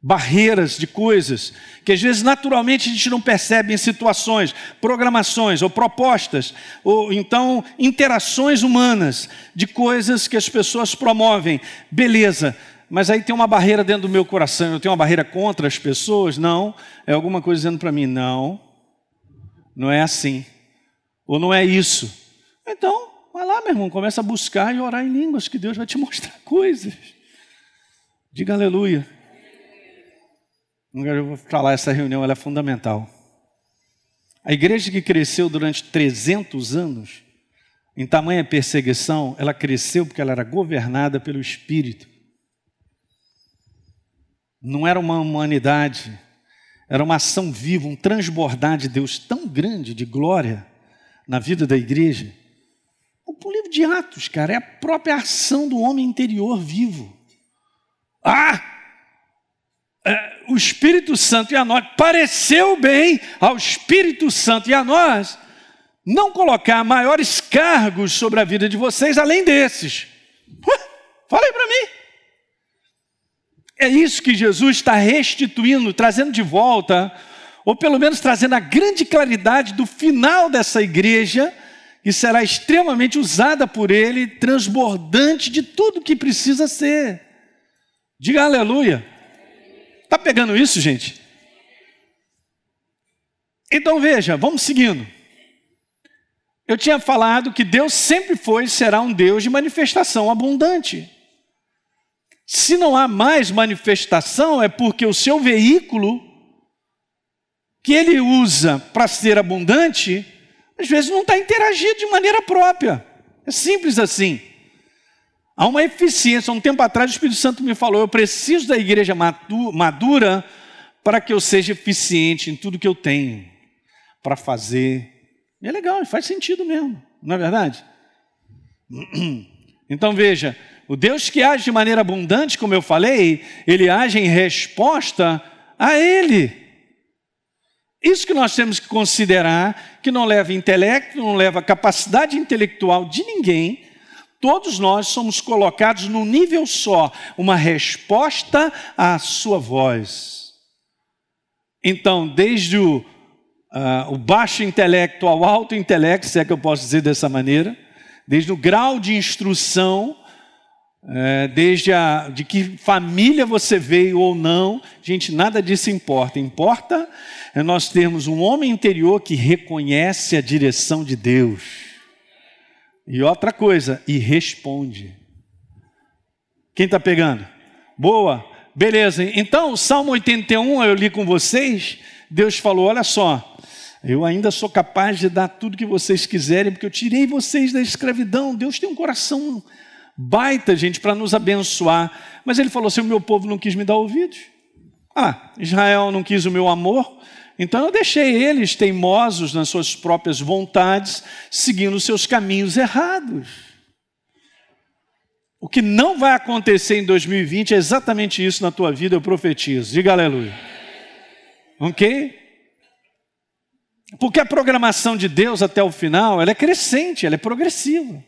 Barreiras 0.03 0.77
de 0.77 0.87
coisas 0.87 1.55
que 1.85 1.93
às 1.93 2.01
vezes 2.01 2.23
naturalmente 2.23 2.89
a 2.89 2.93
gente 2.93 3.11
não 3.11 3.21
percebe 3.21 3.75
em 3.75 3.77
situações, 3.77 4.55
programações 4.81 5.61
ou 5.61 5.69
propostas, 5.69 6.55
ou 6.83 7.13
então 7.13 7.63
interações 7.79 8.63
humanas 8.63 9.29
de 9.55 9.67
coisas 9.67 10.27
que 10.27 10.37
as 10.37 10.49
pessoas 10.49 10.95
promovem. 10.95 11.61
Beleza, 11.91 12.57
mas 12.89 13.11
aí 13.11 13.23
tem 13.23 13.35
uma 13.35 13.47
barreira 13.47 13.85
dentro 13.85 14.03
do 14.03 14.09
meu 14.09 14.25
coração, 14.25 14.73
eu 14.73 14.81
tenho 14.81 14.93
uma 14.93 14.97
barreira 14.97 15.25
contra 15.25 15.69
as 15.69 15.79
pessoas? 15.79 16.39
Não, 16.39 16.75
é 17.07 17.13
alguma 17.13 17.43
coisa 17.43 17.61
dizendo 17.61 17.79
para 17.79 17.93
mim: 17.93 18.07
não, 18.07 18.59
não 19.77 19.91
é 19.91 20.01
assim, 20.01 20.45
ou 21.27 21.39
não 21.39 21.53
é 21.53 21.65
isso. 21.65 22.24
Então, 22.67 23.11
vai 23.33 23.45
lá, 23.45 23.61
meu 23.61 23.71
irmão, 23.71 23.91
começa 23.91 24.21
a 24.21 24.25
buscar 24.25 24.75
e 24.75 24.81
orar 24.81 25.05
em 25.05 25.13
línguas, 25.13 25.49
que 25.49 25.59
Deus 25.59 25.77
vai 25.77 25.87
te 25.87 25.99
mostrar 25.99 26.39
coisas. 26.45 26.95
Diga 28.33 28.55
aleluia. 28.55 29.07
Eu 30.93 31.27
vou 31.27 31.37
falar, 31.37 31.73
essa 31.73 31.93
reunião 31.93 32.25
é 32.25 32.35
fundamental. 32.35 33.09
A 34.45 34.53
igreja 34.53 34.91
que 34.91 35.03
cresceu 35.03 35.49
durante 35.49 35.85
300 35.85 36.77
anos, 36.77 37.23
em 37.97 38.07
tamanha 38.07 38.45
perseguição, 38.45 39.35
ela 39.39 39.53
cresceu 39.53 40.07
porque 40.07 40.21
ela 40.21 40.33
era 40.33 40.45
governada 40.45 41.19
pelo 41.19 41.41
Espírito. 41.41 42.09
Não 44.61 44.87
era 44.87 44.99
uma 44.99 45.19
humanidade, 45.21 46.19
era 46.89 47.03
uma 47.03 47.17
ação 47.17 47.53
viva, 47.53 47.89
um 47.89 47.97
transbordar 47.97 48.79
de 48.79 48.89
Deus 48.89 49.19
tão 49.19 49.47
grande 49.47 49.95
de 49.95 50.05
glória 50.05 50.67
na 51.27 51.39
vida 51.39 51.67
da 51.67 51.77
igreja 51.77 52.33
Atos, 53.83 54.29
cara, 54.29 54.53
é 54.53 54.57
a 54.57 54.61
própria 54.61 55.17
ação 55.17 55.67
do 55.67 55.79
homem 55.79 56.05
interior 56.05 56.61
vivo. 56.61 57.17
Ah! 58.23 58.63
É, 60.07 60.45
o 60.49 60.57
Espírito 60.57 61.17
Santo 61.17 61.55
e 61.55 61.57
a 61.57 61.65
nós, 61.65 61.83
pareceu 61.97 62.77
bem 62.77 63.19
ao 63.41 63.57
Espírito 63.57 64.31
Santo 64.31 64.69
e 64.69 64.75
a 64.75 64.85
nós 64.85 65.39
não 66.05 66.31
colocar 66.31 66.85
maiores 66.85 67.41
cargos 67.41 68.13
sobre 68.13 68.39
a 68.39 68.45
vida 68.45 68.69
de 68.69 68.77
vocês 68.77 69.17
além 69.17 69.43
desses. 69.43 70.07
Fala 71.29 71.47
aí 71.47 71.53
para 71.53 71.67
mim. 71.67 71.89
É 73.79 73.89
isso 73.89 74.23
que 74.23 74.35
Jesus 74.35 74.77
está 74.77 74.95
restituindo, 74.95 75.93
trazendo 75.93 76.31
de 76.31 76.43
volta, 76.43 77.13
ou 77.65 77.75
pelo 77.75 77.99
menos 77.99 78.21
trazendo 78.21 78.55
a 78.55 78.61
grande 78.61 79.05
claridade 79.05 79.73
do 79.73 79.87
final 79.87 80.51
dessa 80.51 80.83
igreja 80.83 81.53
e 82.05 82.13
será 82.13 82.43
extremamente 82.43 83.19
usada 83.19 83.67
por 83.67 83.91
Ele, 83.91 84.27
transbordante 84.27 85.51
de 85.51 85.63
tudo 85.63 86.03
que 86.03 86.15
precisa 86.15 86.69
ser. 86.69 87.23
Diga 88.21 88.45
aleluia. 88.45 89.05
Está 90.03 90.19
pegando 90.19 90.57
isso, 90.57 90.81
gente? 90.81 91.21
Então 93.73 94.01
veja, 94.01 94.37
vamos 94.37 94.63
seguindo. 94.63 95.07
Eu 96.69 96.79
tinha 96.79 96.99
falado 96.99 97.53
que 97.53 97.65
Deus 97.65 97.93
sempre 97.93 98.37
foi 98.37 98.65
e 98.65 98.69
será 98.69 99.01
um 99.01 99.13
Deus 99.13 99.43
de 99.43 99.51
manifestação 99.51 100.31
abundante. 100.31 101.11
Se 102.47 102.77
não 102.77 102.97
há 102.97 103.09
mais 103.09 103.51
manifestação, 103.51 104.63
é 104.63 104.69
porque 104.69 105.07
o 105.07 105.15
seu 105.15 105.41
veículo, 105.41 106.21
que 107.83 107.95
ele 107.95 108.21
usa 108.21 108.79
para 108.93 109.09
ser 109.09 109.39
abundante, 109.39 110.27
às 110.79 110.89
vezes 110.89 111.11
não 111.11 111.21
está 111.21 111.39
interagindo 111.39 111.99
de 111.99 112.07
maneira 112.07 112.43
própria. 112.43 113.05
É 113.47 113.51
simples 113.51 113.99
assim. 113.99 114.41
Há 115.57 115.67
uma 115.67 115.83
eficiência. 115.85 116.53
Um 116.53 116.61
tempo 116.61 116.83
atrás 116.83 117.11
o 117.11 117.13
Espírito 117.13 117.39
Santo 117.39 117.63
me 117.63 117.75
falou: 117.75 118.01
eu 118.01 118.09
preciso 118.09 118.67
da 118.67 118.77
igreja 118.77 119.15
madura 119.15 120.45
para 121.03 121.21
que 121.21 121.33
eu 121.33 121.41
seja 121.41 121.73
eficiente 121.73 122.51
em 122.51 122.57
tudo 122.57 122.79
que 122.79 122.89
eu 122.89 122.95
tenho 122.95 123.47
para 124.23 124.37
fazer. 124.37 125.11
E 125.63 125.69
é 125.69 125.73
legal, 125.73 126.05
faz 126.07 126.27
sentido 126.27 126.65
mesmo, 126.65 127.01
não 127.23 127.37
é 127.37 127.39
verdade? 127.39 127.85
Então 129.87 130.15
veja, 130.15 130.57
o 130.89 130.97
Deus 130.97 131.29
que 131.29 131.43
age 131.43 131.65
de 131.65 131.71
maneira 131.71 132.01
abundante, 132.01 132.57
como 132.57 132.73
eu 132.73 132.81
falei, 132.81 133.45
ele 133.67 133.91
age 133.91 134.19
em 134.19 134.27
resposta 134.27 135.43
a 135.79 135.95
Ele. 135.99 136.64
Isso 138.05 138.27
que 138.27 138.35
nós 138.35 138.55
temos 138.55 138.79
que 138.79 138.87
considerar, 138.87 139.99
que 140.03 140.13
não 140.13 140.27
leva 140.27 140.53
intelecto, 140.53 141.17
não 141.17 141.35
leva 141.35 141.63
capacidade 141.63 142.37
intelectual 142.37 143.07
de 143.07 143.25
ninguém. 143.25 143.83
Todos 144.43 144.79
nós 144.79 145.09
somos 145.09 145.41
colocados 145.41 146.07
num 146.07 146.27
nível 146.27 146.67
só, 146.67 147.11
uma 147.39 147.57
resposta 147.57 148.71
à 148.95 149.19
sua 149.19 149.59
voz. 149.59 150.53
Então, 151.83 152.29
desde 152.29 152.77
o, 152.77 152.99
uh, 152.99 154.13
o 154.13 154.19
baixo 154.19 154.63
intelecto 154.63 155.27
ao 155.27 155.43
alto 155.43 155.75
intelecto, 155.75 156.27
se 156.27 156.39
é 156.39 156.45
que 156.45 156.53
eu 156.53 156.59
posso 156.59 156.83
dizer 156.83 157.01
dessa 157.01 157.31
maneira, 157.31 157.75
desde 158.29 158.53
o 158.53 158.57
grau 158.57 159.01
de 159.01 159.17
instrução 159.17 160.15
é, 161.07 161.49
desde 161.49 161.93
a, 161.93 162.31
de 162.31 162.45
que 162.45 162.79
família 162.79 163.45
você 163.45 163.79
veio 163.79 164.19
ou 164.19 164.35
não, 164.35 164.81
gente, 165.03 165.33
nada 165.33 165.63
disso 165.63 165.91
importa. 165.91 166.39
Importa 166.39 167.09
é 167.55 167.63
nós 167.63 167.89
termos 167.89 168.27
um 168.27 168.41
homem 168.41 168.71
interior 168.71 169.21
que 169.21 169.35
reconhece 169.35 170.37
a 170.37 170.41
direção 170.41 171.05
de 171.05 171.15
Deus. 171.15 171.63
E 173.07 173.23
outra 173.23 173.53
coisa, 173.53 174.03
e 174.09 174.17
responde. 174.19 175.15
Quem 176.75 176.87
está 176.87 176.99
pegando? 176.99 177.47
Boa, 177.97 178.45
beleza. 178.75 179.23
Então, 179.23 179.77
Salmo 179.77 180.13
81 180.13 180.83
eu 180.83 180.95
li 180.95 181.11
com 181.11 181.25
vocês. 181.25 181.99
Deus 182.31 182.59
falou: 182.59 182.87
olha 182.87 183.05
só, 183.05 183.57
eu 184.03 184.25
ainda 184.25 184.51
sou 184.51 184.69
capaz 184.69 185.19
de 185.19 185.29
dar 185.29 185.49
tudo 185.49 185.77
que 185.77 185.87
vocês 185.87 186.27
quiserem, 186.27 186.73
porque 186.73 186.87
eu 186.87 186.91
tirei 186.91 187.27
vocês 187.27 187.73
da 187.73 187.81
escravidão. 187.81 188.55
Deus 188.55 188.79
tem 188.79 188.89
um 188.89 188.95
coração 188.95 189.63
baita, 190.17 190.77
gente, 190.77 191.01
para 191.01 191.15
nos 191.15 191.35
abençoar. 191.35 192.11
Mas 192.45 192.59
ele 192.59 192.71
falou 192.71 192.89
assim: 192.89 193.01
o 193.01 193.05
meu 193.05 193.21
povo 193.21 193.47
não 193.47 193.59
quis 193.59 193.75
me 193.75 193.85
dar 193.85 193.97
ouvidos. 193.97 194.39
Ah, 195.15 195.53
Israel 195.59 196.11
não 196.11 196.23
quis 196.23 196.45
o 196.45 196.51
meu 196.51 196.67
amor, 196.69 197.21
Então 197.57 197.85
eu 197.85 197.93
deixei 197.93 198.43
eles 198.43 198.75
teimosos 198.75 199.55
nas 199.55 199.69
suas 199.69 199.95
próprias 199.95 200.41
vontades, 200.41 201.23
seguindo 201.51 202.01
seus 202.01 202.27
caminhos 202.27 202.77
errados. 202.77 203.49
O 205.61 205.69
que 205.69 205.81
não 205.81 206.19
vai 206.19 206.33
acontecer 206.33 206.99
em 206.99 207.07
2020 207.07 207.75
é 207.75 207.77
exatamente 207.77 208.45
isso 208.45 208.63
na 208.63 208.73
tua 208.73 208.93
vida, 208.93 209.15
eu 209.15 209.21
profetizo. 209.21 209.95
Diga 209.95 210.13
aleluia. 210.13 210.53
Ok? 211.79 212.37
Porque 214.19 214.41
a 214.41 214.47
programação 214.47 215.17
de 215.17 215.29
Deus 215.29 215.63
até 215.63 215.83
o 215.83 215.91
final, 215.91 216.43
ela 216.43 216.51
é 216.51 216.55
crescente, 216.55 217.25
ela 217.25 217.37
é 217.37 217.39
progressiva. 217.39 218.23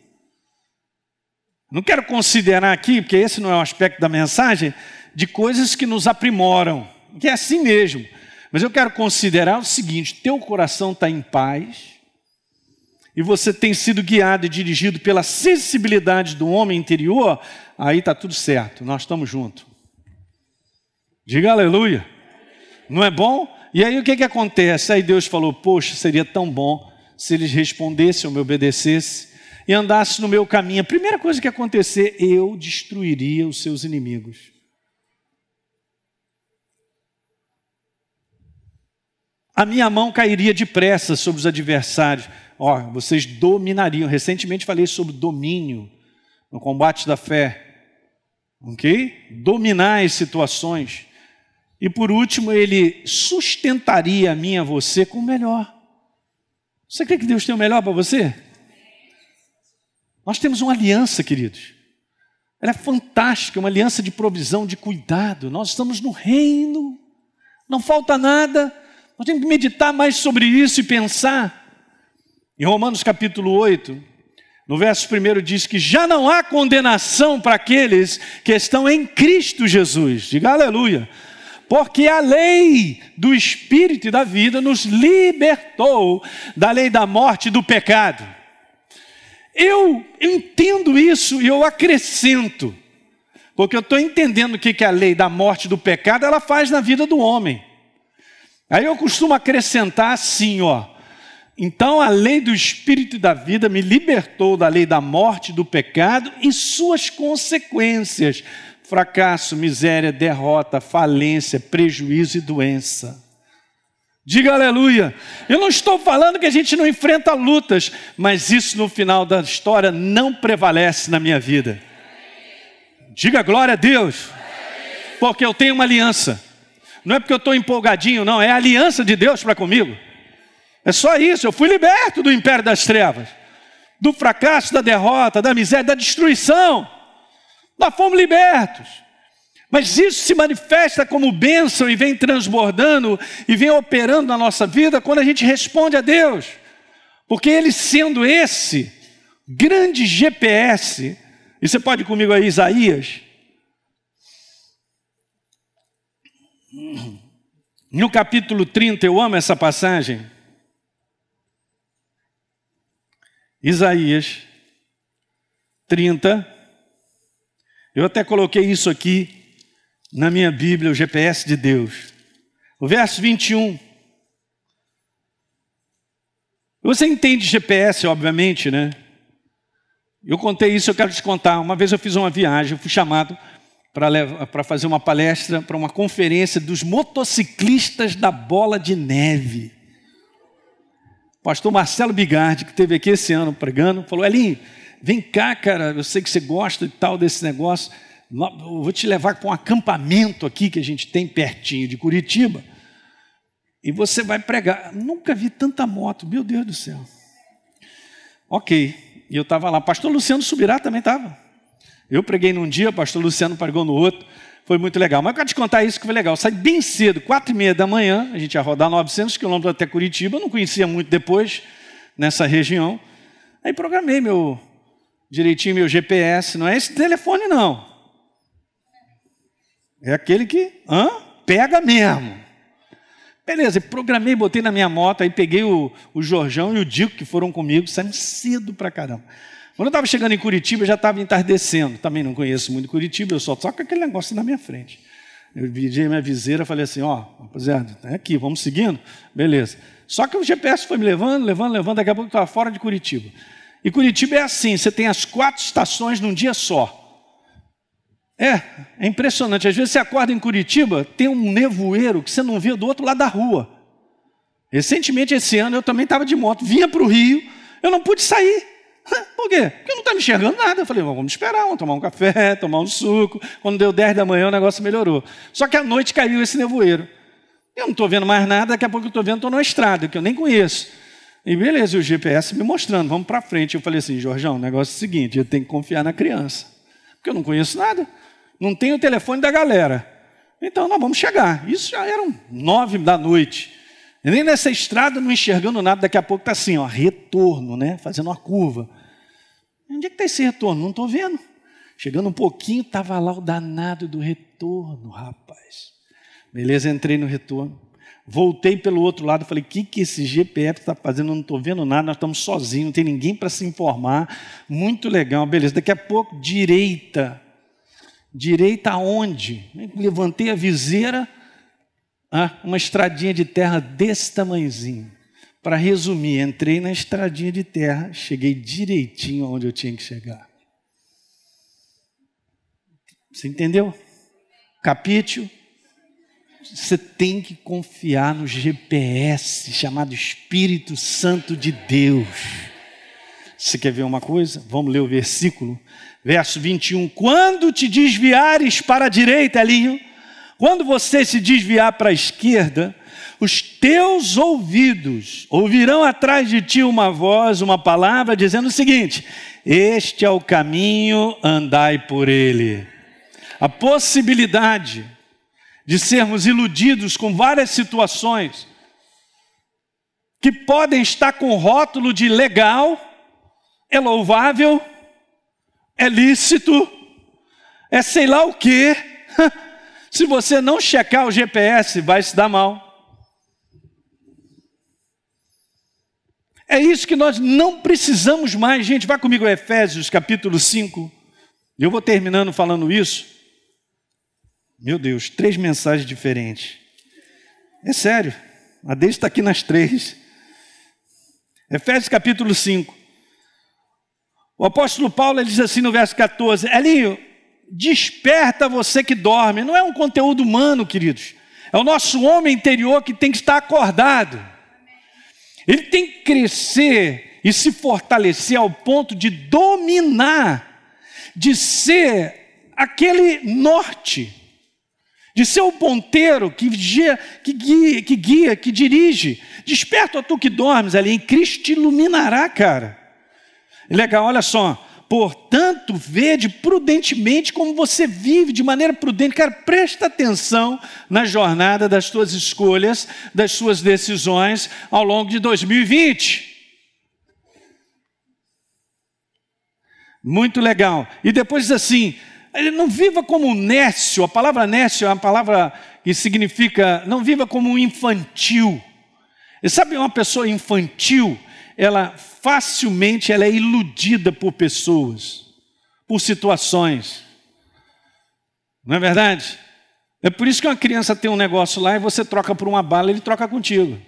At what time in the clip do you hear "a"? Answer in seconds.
30.83-30.85, 39.55-39.65, 54.33-54.35, 54.59-54.63, 82.07-82.21, 94.85-94.91, 102.03-102.09, 116.47-116.51, 123.75-123.77, 128.51-128.57, 145.19-145.23, 145.99-146.01, 200.79-200.85, 218.33-218.39, 252.11-252.15, 278.85-278.89, 296.19-296.23, 315.93-315.97, 320.51-320.55, 349.05-349.09, 352.11-352.13, 363.61-363.69, 389.47-389.53, 398.85-398.95, 454.25-454.29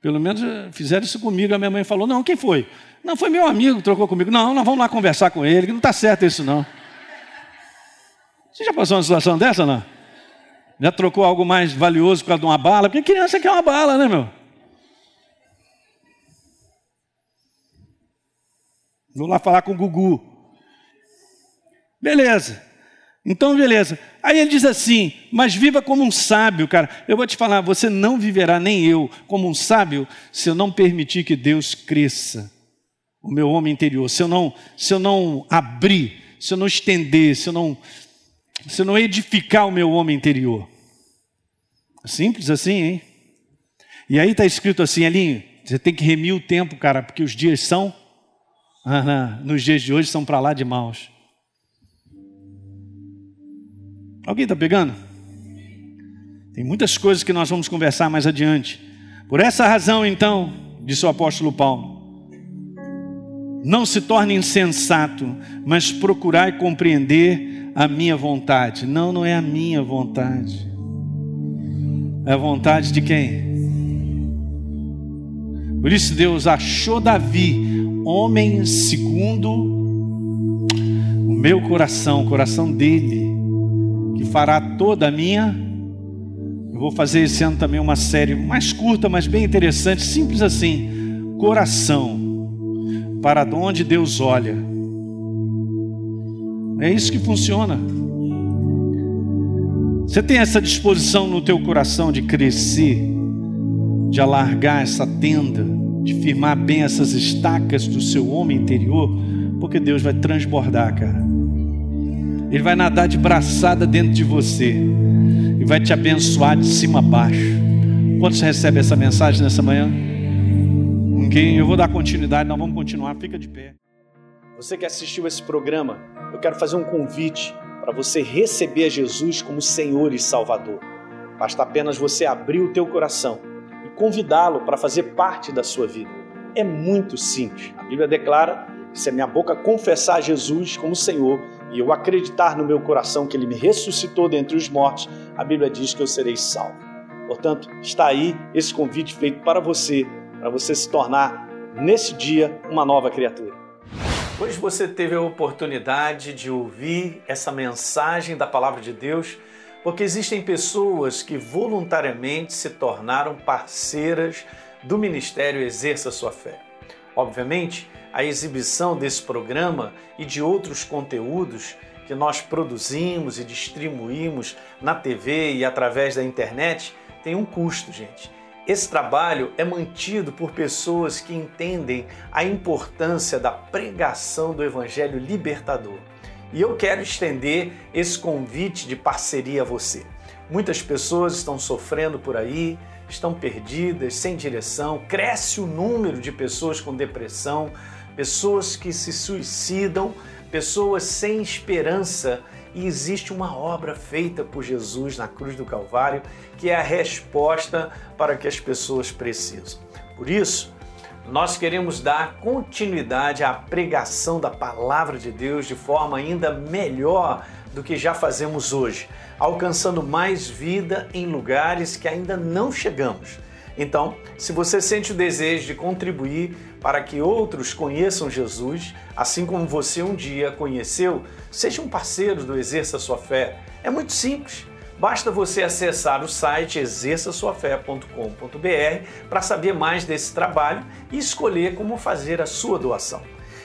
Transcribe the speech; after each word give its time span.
Pelo 0.00 0.18
menos 0.18 0.42
eh, 0.42 0.68
fizeram 0.72 1.04
isso 1.04 1.20
comigo. 1.20 1.54
A 1.54 1.58
minha 1.58 1.70
mãe 1.70 1.84
falou: 1.84 2.06
Não, 2.06 2.22
quem 2.22 2.36
foi? 2.36 2.68
Não, 3.04 3.16
foi 3.16 3.28
meu 3.28 3.46
amigo 3.46 3.78
que 3.78 3.82
trocou 3.82 4.06
comigo. 4.08 4.30
Não, 4.30 4.54
nós 4.54 4.64
vamos 4.64 4.78
lá 4.78 4.88
conversar 4.88 5.30
com 5.30 5.44
ele, 5.46 5.66
que 5.66 5.72
não 5.72 5.78
está 5.78 5.92
certo 5.92 6.24
isso 6.24 6.42
não. 6.42 6.64
Você 8.52 8.64
já 8.64 8.72
passou 8.72 8.96
uma 8.96 9.02
situação 9.02 9.38
dessa, 9.38 9.64
não? 9.64 9.82
Já 10.80 10.92
trocou 10.92 11.24
algo 11.24 11.44
mais 11.44 11.72
valioso 11.72 12.22
por 12.22 12.28
causa 12.28 12.40
de 12.40 12.46
uma 12.46 12.58
bala? 12.58 12.88
Porque 12.88 13.02
criança 13.02 13.40
quer 13.40 13.50
uma 13.50 13.62
bala, 13.62 13.96
né, 13.96 14.08
meu? 14.08 14.28
Vou 19.14 19.26
lá 19.26 19.38
falar 19.38 19.62
com 19.62 19.72
o 19.72 19.76
Gugu. 19.76 20.20
Beleza. 22.00 22.62
Então, 23.24 23.56
beleza. 23.56 23.98
Aí 24.22 24.38
ele 24.38 24.50
diz 24.50 24.64
assim: 24.64 25.12
Mas 25.30 25.54
viva 25.54 25.80
como 25.80 26.02
um 26.02 26.10
sábio, 26.10 26.66
cara. 26.66 26.88
Eu 27.06 27.16
vou 27.16 27.26
te 27.26 27.36
falar, 27.36 27.60
você 27.60 27.88
não 27.88 28.18
viverá, 28.18 28.58
nem 28.58 28.84
eu, 28.84 29.08
como 29.26 29.48
um 29.48 29.54
sábio, 29.54 30.06
se 30.32 30.48
eu 30.48 30.54
não 30.54 30.72
permitir 30.72 31.24
que 31.24 31.36
Deus 31.36 31.74
cresça 31.74 32.52
o 33.22 33.32
meu 33.32 33.48
homem 33.48 33.72
interior. 33.72 34.08
Se 34.08 34.22
eu 34.22 34.28
não, 34.28 34.52
se 34.76 34.92
eu 34.92 34.98
não 34.98 35.46
abrir, 35.48 36.36
se 36.40 36.52
eu 36.52 36.58
não 36.58 36.66
estender, 36.66 37.36
se 37.36 37.48
eu 37.48 37.52
não, 37.52 37.76
se 38.66 38.82
eu 38.82 38.84
não 38.84 38.98
edificar 38.98 39.68
o 39.68 39.72
meu 39.72 39.90
homem 39.92 40.16
interior. 40.16 40.68
Simples 42.04 42.50
assim, 42.50 42.82
hein? 42.82 43.02
E 44.10 44.18
aí 44.18 44.32
está 44.32 44.44
escrito 44.44 44.82
assim, 44.82 45.04
Alinho, 45.04 45.42
você 45.64 45.78
tem 45.78 45.94
que 45.94 46.02
remir 46.02 46.34
o 46.34 46.40
tempo, 46.40 46.76
cara, 46.76 47.00
porque 47.00 47.22
os 47.22 47.30
dias 47.30 47.60
são 47.60 47.94
nos 49.44 49.62
dias 49.62 49.82
de 49.82 49.92
hoje 49.92 50.08
são 50.08 50.24
para 50.24 50.40
lá 50.40 50.52
de 50.52 50.64
maus. 50.64 51.10
Alguém 54.26 54.44
está 54.44 54.54
pegando? 54.54 54.94
Tem 56.54 56.62
muitas 56.62 56.98
coisas 56.98 57.24
que 57.24 57.32
nós 57.32 57.48
vamos 57.48 57.68
conversar 57.68 58.10
mais 58.10 58.26
adiante. 58.26 58.80
Por 59.28 59.40
essa 59.40 59.66
razão, 59.66 60.04
então, 60.04 60.52
disse 60.84 61.04
o 61.06 61.08
apóstolo 61.08 61.52
Paulo, 61.52 61.92
não 63.64 63.86
se 63.86 64.00
torne 64.00 64.34
insensato, 64.34 65.36
mas 65.64 65.92
procurai 65.92 66.58
compreender 66.58 67.70
a 67.74 67.88
minha 67.88 68.16
vontade. 68.16 68.86
Não, 68.86 69.12
não 69.12 69.24
é 69.24 69.34
a 69.34 69.42
minha 69.42 69.82
vontade. 69.82 70.70
É 72.26 72.32
a 72.32 72.36
vontade 72.36 72.92
de 72.92 73.00
quem? 73.00 73.52
Por 75.80 75.92
isso 75.92 76.14
Deus 76.14 76.46
achou 76.46 77.00
Davi 77.00 77.71
homem 78.04 78.64
segundo 78.64 79.50
o 79.50 81.32
meu 81.32 81.60
coração, 81.62 82.24
o 82.24 82.28
coração 82.28 82.70
dele, 82.70 83.26
que 84.16 84.24
fará 84.26 84.60
toda 84.76 85.08
a 85.08 85.10
minha. 85.10 85.56
Eu 86.72 86.80
vou 86.80 86.90
fazer 86.90 87.20
esse 87.20 87.42
ano 87.44 87.56
também 87.56 87.80
uma 87.80 87.96
série 87.96 88.34
mais 88.34 88.72
curta, 88.72 89.08
mas 89.08 89.26
bem 89.26 89.44
interessante, 89.44 90.02
simples 90.02 90.42
assim: 90.42 90.88
coração, 91.38 92.18
para 93.22 93.44
onde 93.54 93.84
Deus 93.84 94.20
olha. 94.20 94.56
É 96.80 96.90
isso 96.90 97.12
que 97.12 97.18
funciona. 97.18 97.78
Você 100.06 100.22
tem 100.22 100.38
essa 100.38 100.60
disposição 100.60 101.26
no 101.26 101.40
teu 101.40 101.58
coração 101.62 102.12
de 102.12 102.22
crescer, 102.22 103.00
de 104.10 104.20
alargar 104.20 104.82
essa 104.82 105.06
tenda, 105.06 105.64
de 106.02 106.14
firmar 106.14 106.56
bem 106.56 106.82
essas 106.82 107.12
estacas 107.12 107.86
do 107.86 108.00
seu 108.00 108.28
homem 108.28 108.58
interior, 108.58 109.08
porque 109.60 109.78
Deus 109.78 110.02
vai 110.02 110.14
transbordar, 110.14 110.94
cara. 110.98 111.22
Ele 112.50 112.62
vai 112.62 112.74
nadar 112.74 113.08
de 113.08 113.16
braçada 113.16 113.86
dentro 113.86 114.12
de 114.12 114.24
você 114.24 114.74
e 115.58 115.64
vai 115.64 115.80
te 115.80 115.92
abençoar 115.92 116.56
de 116.56 116.66
cima 116.66 116.98
a 116.98 117.02
baixo. 117.02 117.52
Quantos 118.20 118.40
recebe 118.40 118.78
essa 118.78 118.94
mensagem 118.94 119.42
nessa 119.42 119.62
manhã? 119.62 119.86
Ninguém. 119.86 121.56
Eu 121.56 121.66
vou 121.66 121.76
dar 121.76 121.88
continuidade, 121.88 122.48
nós 122.48 122.58
vamos 122.58 122.74
continuar. 122.74 123.14
Fica 123.16 123.38
de 123.38 123.48
pé. 123.48 123.74
Você 124.56 124.76
que 124.76 124.84
assistiu 124.84 125.26
esse 125.26 125.42
programa, 125.42 125.98
eu 126.32 126.38
quero 126.38 126.56
fazer 126.56 126.76
um 126.76 126.84
convite 126.84 127.54
para 127.80 127.92
você 127.92 128.22
receber 128.22 128.90
Jesus 128.90 129.40
como 129.40 129.60
Senhor 129.62 130.12
e 130.12 130.18
Salvador. 130.18 130.78
Basta 131.38 131.62
apenas 131.62 131.96
você 131.96 132.26
abrir 132.26 132.60
o 132.60 132.72
teu 132.72 132.86
coração 132.86 133.51
convidá-lo 133.96 134.60
para 134.60 134.76
fazer 134.76 135.14
parte 135.14 135.52
da 135.52 135.62
sua 135.62 135.86
vida. 135.86 136.10
É 136.54 136.62
muito 136.62 137.16
simples. 137.16 137.72
A 137.78 137.84
Bíblia 137.84 138.06
declara 138.06 138.66
que 138.92 139.00
se 139.00 139.08
a 139.08 139.12
minha 139.12 139.26
boca 139.26 139.56
confessar 139.56 140.20
Jesus 140.20 140.76
como 140.76 140.94
Senhor 140.94 141.40
e 141.72 141.78
eu 141.78 141.92
acreditar 141.92 142.56
no 142.56 142.64
meu 142.64 142.80
coração 142.80 143.26
que 143.26 143.36
ele 143.36 143.46
me 143.46 143.54
ressuscitou 143.54 144.28
dentre 144.28 144.56
os 144.56 144.68
mortos, 144.68 145.08
a 145.36 145.44
Bíblia 145.44 145.70
diz 145.70 145.94
que 145.94 146.02
eu 146.02 146.06
serei 146.06 146.36
salvo. 146.36 146.76
Portanto, 147.26 147.68
está 147.80 148.06
aí 148.06 148.36
esse 148.54 148.74
convite 148.74 149.14
feito 149.14 149.42
para 149.42 149.60
você, 149.60 150.06
para 150.38 150.50
você 150.50 150.74
se 150.74 150.90
tornar 150.90 151.48
nesse 151.74 152.14
dia 152.14 152.60
uma 152.70 152.84
nova 152.84 153.10
criatura. 153.10 153.62
Hoje 154.38 154.58
você 154.58 154.88
teve 154.88 155.14
a 155.14 155.20
oportunidade 155.20 156.34
de 156.34 156.50
ouvir 156.50 157.22
essa 157.26 157.52
mensagem 157.52 158.36
da 158.36 158.46
palavra 158.46 158.80
de 158.80 158.92
Deus, 158.92 159.38
porque 159.82 160.02
existem 160.02 160.42
pessoas 160.42 161.22
que 161.22 161.36
voluntariamente 161.36 162.52
se 162.52 162.70
tornaram 162.70 163.34
parceiras 163.34 164.44
do 164.82 164.96
ministério 164.96 165.60
Exerça 165.60 166.10
Sua 166.10 166.32
Fé. 166.32 166.60
Obviamente, 167.14 167.90
a 168.12 168.22
exibição 168.22 168.96
desse 168.96 169.22
programa 169.22 169.92
e 170.18 170.24
de 170.24 170.42
outros 170.42 170.84
conteúdos 170.84 171.76
que 172.06 172.14
nós 172.14 172.40
produzimos 172.40 173.38
e 173.38 173.44
distribuímos 173.44 174.56
na 174.80 174.94
TV 174.94 175.54
e 175.54 175.64
através 175.64 176.14
da 176.14 176.22
internet 176.22 176.94
tem 177.22 177.34
um 177.34 177.44
custo, 177.44 177.92
gente. 177.92 178.30
Esse 178.66 178.88
trabalho 178.88 179.52
é 179.56 179.64
mantido 179.64 180.32
por 180.32 180.52
pessoas 180.52 181.20
que 181.20 181.34
entendem 181.34 182.06
a 182.30 182.44
importância 182.44 183.38
da 183.38 183.50
pregação 183.50 184.52
do 184.54 184.62
Evangelho 184.62 185.18
libertador. 185.18 185.98
E 186.52 186.60
eu 186.60 186.76
quero 186.76 187.00
estender 187.00 187.72
esse 187.94 188.18
convite 188.18 188.86
de 188.86 188.94
parceria 188.94 189.62
a 189.62 189.64
você. 189.64 190.04
Muitas 190.50 190.82
pessoas 190.82 191.34
estão 191.34 191.58
sofrendo 191.58 192.18
por 192.18 192.36
aí, 192.36 192.78
estão 193.08 193.32
perdidas, 193.32 194.14
sem 194.14 194.36
direção, 194.36 195.02
cresce 195.08 195.60
o 195.60 195.66
número 195.66 196.20
de 196.20 196.30
pessoas 196.30 196.80
com 196.80 196.94
depressão, 196.94 197.72
pessoas 198.14 198.76
que 198.76 198.92
se 198.92 199.12
suicidam, 199.12 200.14
pessoas 200.50 201.04
sem 201.04 201.40
esperança 201.40 202.42
e 202.74 202.86
existe 202.86 203.32
uma 203.32 203.56
obra 203.56 203.94
feita 203.94 204.44
por 204.44 204.62
Jesus 204.62 205.16
na 205.16 205.28
cruz 205.28 205.56
do 205.56 205.64
Calvário 205.64 206.22
que 206.58 206.70
é 206.70 206.76
a 206.76 206.82
resposta 206.82 207.90
para 208.16 208.36
que 208.36 208.46
as 208.46 208.60
pessoas 208.60 209.10
precisam. 209.10 209.80
Por 210.16 210.28
isso, 210.28 210.72
nós 211.28 211.56
queremos 211.56 212.00
dar 212.00 212.34
continuidade 212.40 213.44
à 213.44 213.52
pregação 213.52 214.40
da 214.40 214.50
palavra 214.50 215.18
de 215.18 215.30
Deus 215.30 215.66
de 215.66 215.74
forma 215.74 216.16
ainda 216.16 216.52
melhor 216.52 217.46
do 217.72 217.82
que 217.82 217.96
já 217.96 218.12
fazemos 218.12 218.72
hoje, 218.72 219.08
alcançando 219.38 220.02
mais 220.02 220.48
vida 220.48 221.08
em 221.14 221.26
lugares 221.26 221.96
que 221.96 222.08
ainda 222.08 222.36
não 222.36 222.70
chegamos. 222.70 223.38
Então, 223.78 224.16
se 224.36 224.52
você 224.52 224.80
sente 224.80 225.12
o 225.12 225.14
desejo 225.14 225.66
de 225.66 225.74
contribuir 225.74 226.54
para 226.80 227.02
que 227.02 227.22
outros 227.22 227.72
conheçam 227.72 228.28
Jesus, 228.28 228.94
assim 229.16 229.46
como 229.46 229.66
você 229.66 230.02
um 230.02 230.14
dia 230.14 230.50
conheceu, 230.50 231.22
seja 231.50 231.80
um 231.80 231.88
parceiro 231.88 232.44
do 232.44 232.58
Exerça 232.58 232.98
Sua 232.98 233.16
Fé. 233.16 233.58
É 233.82 233.88
muito 233.88 234.12
simples. 234.12 234.66
Basta 235.02 235.32
você 235.32 235.64
acessar 235.64 236.22
o 236.22 236.28
site 236.28 236.78
exerçaçoafé.com.br 236.78 238.06
para 239.28 239.42
saber 239.42 239.74
mais 239.74 240.04
desse 240.04 240.32
trabalho 240.32 240.86
e 241.10 241.18
escolher 241.18 241.74
como 241.74 241.96
fazer 241.96 242.40
a 242.40 242.46
sua 242.46 242.78
doação. 242.78 243.20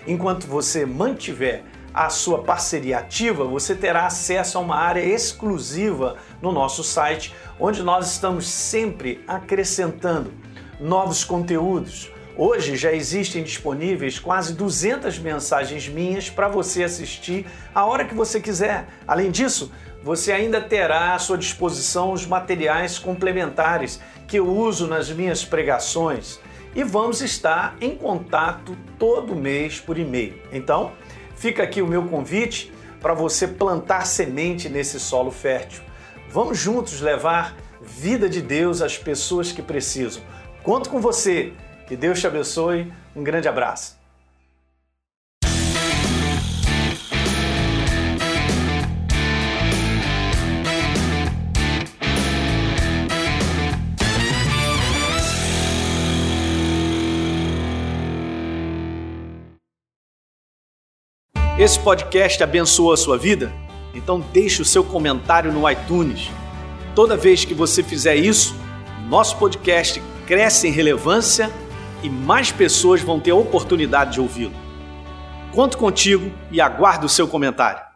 Enquanto 0.08 0.48
você 0.48 0.84
mantiver 0.84 1.64
a 1.94 2.10
sua 2.10 2.42
parceria 2.42 2.98
ativa, 2.98 3.44
você 3.44 3.76
terá 3.76 4.08
acesso 4.08 4.58
a 4.58 4.62
uma 4.62 4.78
área 4.78 5.06
exclusiva 5.06 6.16
no 6.42 6.52
nosso 6.52 6.84
site, 6.84 7.36
onde 7.60 7.84
nós 7.84 8.14
estamos 8.14 8.48
sempre 8.48 9.24
acrescentando 9.28 10.34
novos 10.80 11.24
conteúdos. 11.24 12.12
Hoje 12.38 12.76
já 12.78 12.92
existem 12.92 13.44
disponíveis 13.44 14.20
quase 14.20 14.54
200 14.54 15.18
mensagens 15.20 15.88
minhas 15.88 16.30
para 16.30 16.48
você 16.48 16.84
assistir 16.84 17.48
a 17.74 17.86
hora 17.86 18.06
que 18.06 18.14
você 18.14 18.40
quiser. 18.40 18.88
Além 19.08 19.32
disso, 19.32 19.72
você 20.04 20.32
ainda 20.32 20.62
terá 20.62 21.16
à 21.16 21.20
sua 21.20 21.38
disposição 21.38 22.12
os 22.12 22.26
materiais 22.26 23.00
complementares 23.00 24.00
que 24.28 24.38
eu 24.38 24.48
uso 24.48 24.88
nas 24.88 25.10
minhas 25.10 25.44
pregações 25.44 26.40
e 26.76 26.84
vamos 26.84 27.22
estar 27.22 27.76
em 27.82 27.96
contato 27.96 28.78
todo 29.00 29.36
mês 29.36 29.80
por 29.80 29.98
e-mail. 29.98 30.40
Então, 30.52 30.94
Fica 31.38 31.62
aqui 31.62 31.84
o 31.84 31.88
meu 31.88 32.04
convite 32.08 32.74
para 33.00 33.14
você 33.14 33.48
plantar 33.48 34.08
semente 34.08 34.68
nesse 34.68 35.00
solo 35.00 35.30
fértil. 35.30 35.84
Vamos 36.32 36.58
juntos 36.58 37.00
levar 37.00 37.56
vida 37.80 38.28
de 38.28 38.42
Deus 38.42 38.82
às 38.82 38.98
pessoas 38.98 39.52
que 39.52 39.62
precisam. 39.62 40.24
Conto 40.64 40.90
com 40.90 41.00
você. 41.00 41.54
Que 41.88 41.96
Deus 41.96 42.20
te 42.20 42.28
abençoe. 42.28 42.92
Um 43.16 43.24
grande 43.24 43.48
abraço. 43.48 43.96
Esse 61.58 61.80
podcast 61.80 62.44
abençoou 62.44 62.92
a 62.92 62.98
sua 62.98 63.18
vida? 63.18 63.52
Então 63.94 64.20
deixe 64.20 64.62
o 64.62 64.66
seu 64.66 64.84
comentário 64.84 65.54
no 65.54 65.68
iTunes. 65.70 66.30
Toda 66.94 67.16
vez 67.16 67.46
que 67.46 67.54
você 67.54 67.82
fizer 67.82 68.16
isso, 68.18 68.54
nosso 69.10 69.38
podcast 69.38 70.02
cresce 70.28 70.68
em 70.68 70.72
relevância 70.72 71.50
e 72.04 72.10
mais 72.10 72.52
pessoas 72.52 73.02
vão 73.02 73.20
ter 73.20 73.32
a 73.32 73.36
oportunidade 73.36 74.14
de 74.14 74.22
ouvi-lo. 74.22 74.54
Conto 75.52 75.78
contigo 75.78 76.32
e 76.52 76.62
aguardo 76.62 77.06
o 77.06 77.10
seu 77.10 77.28
comentário. 77.28 77.87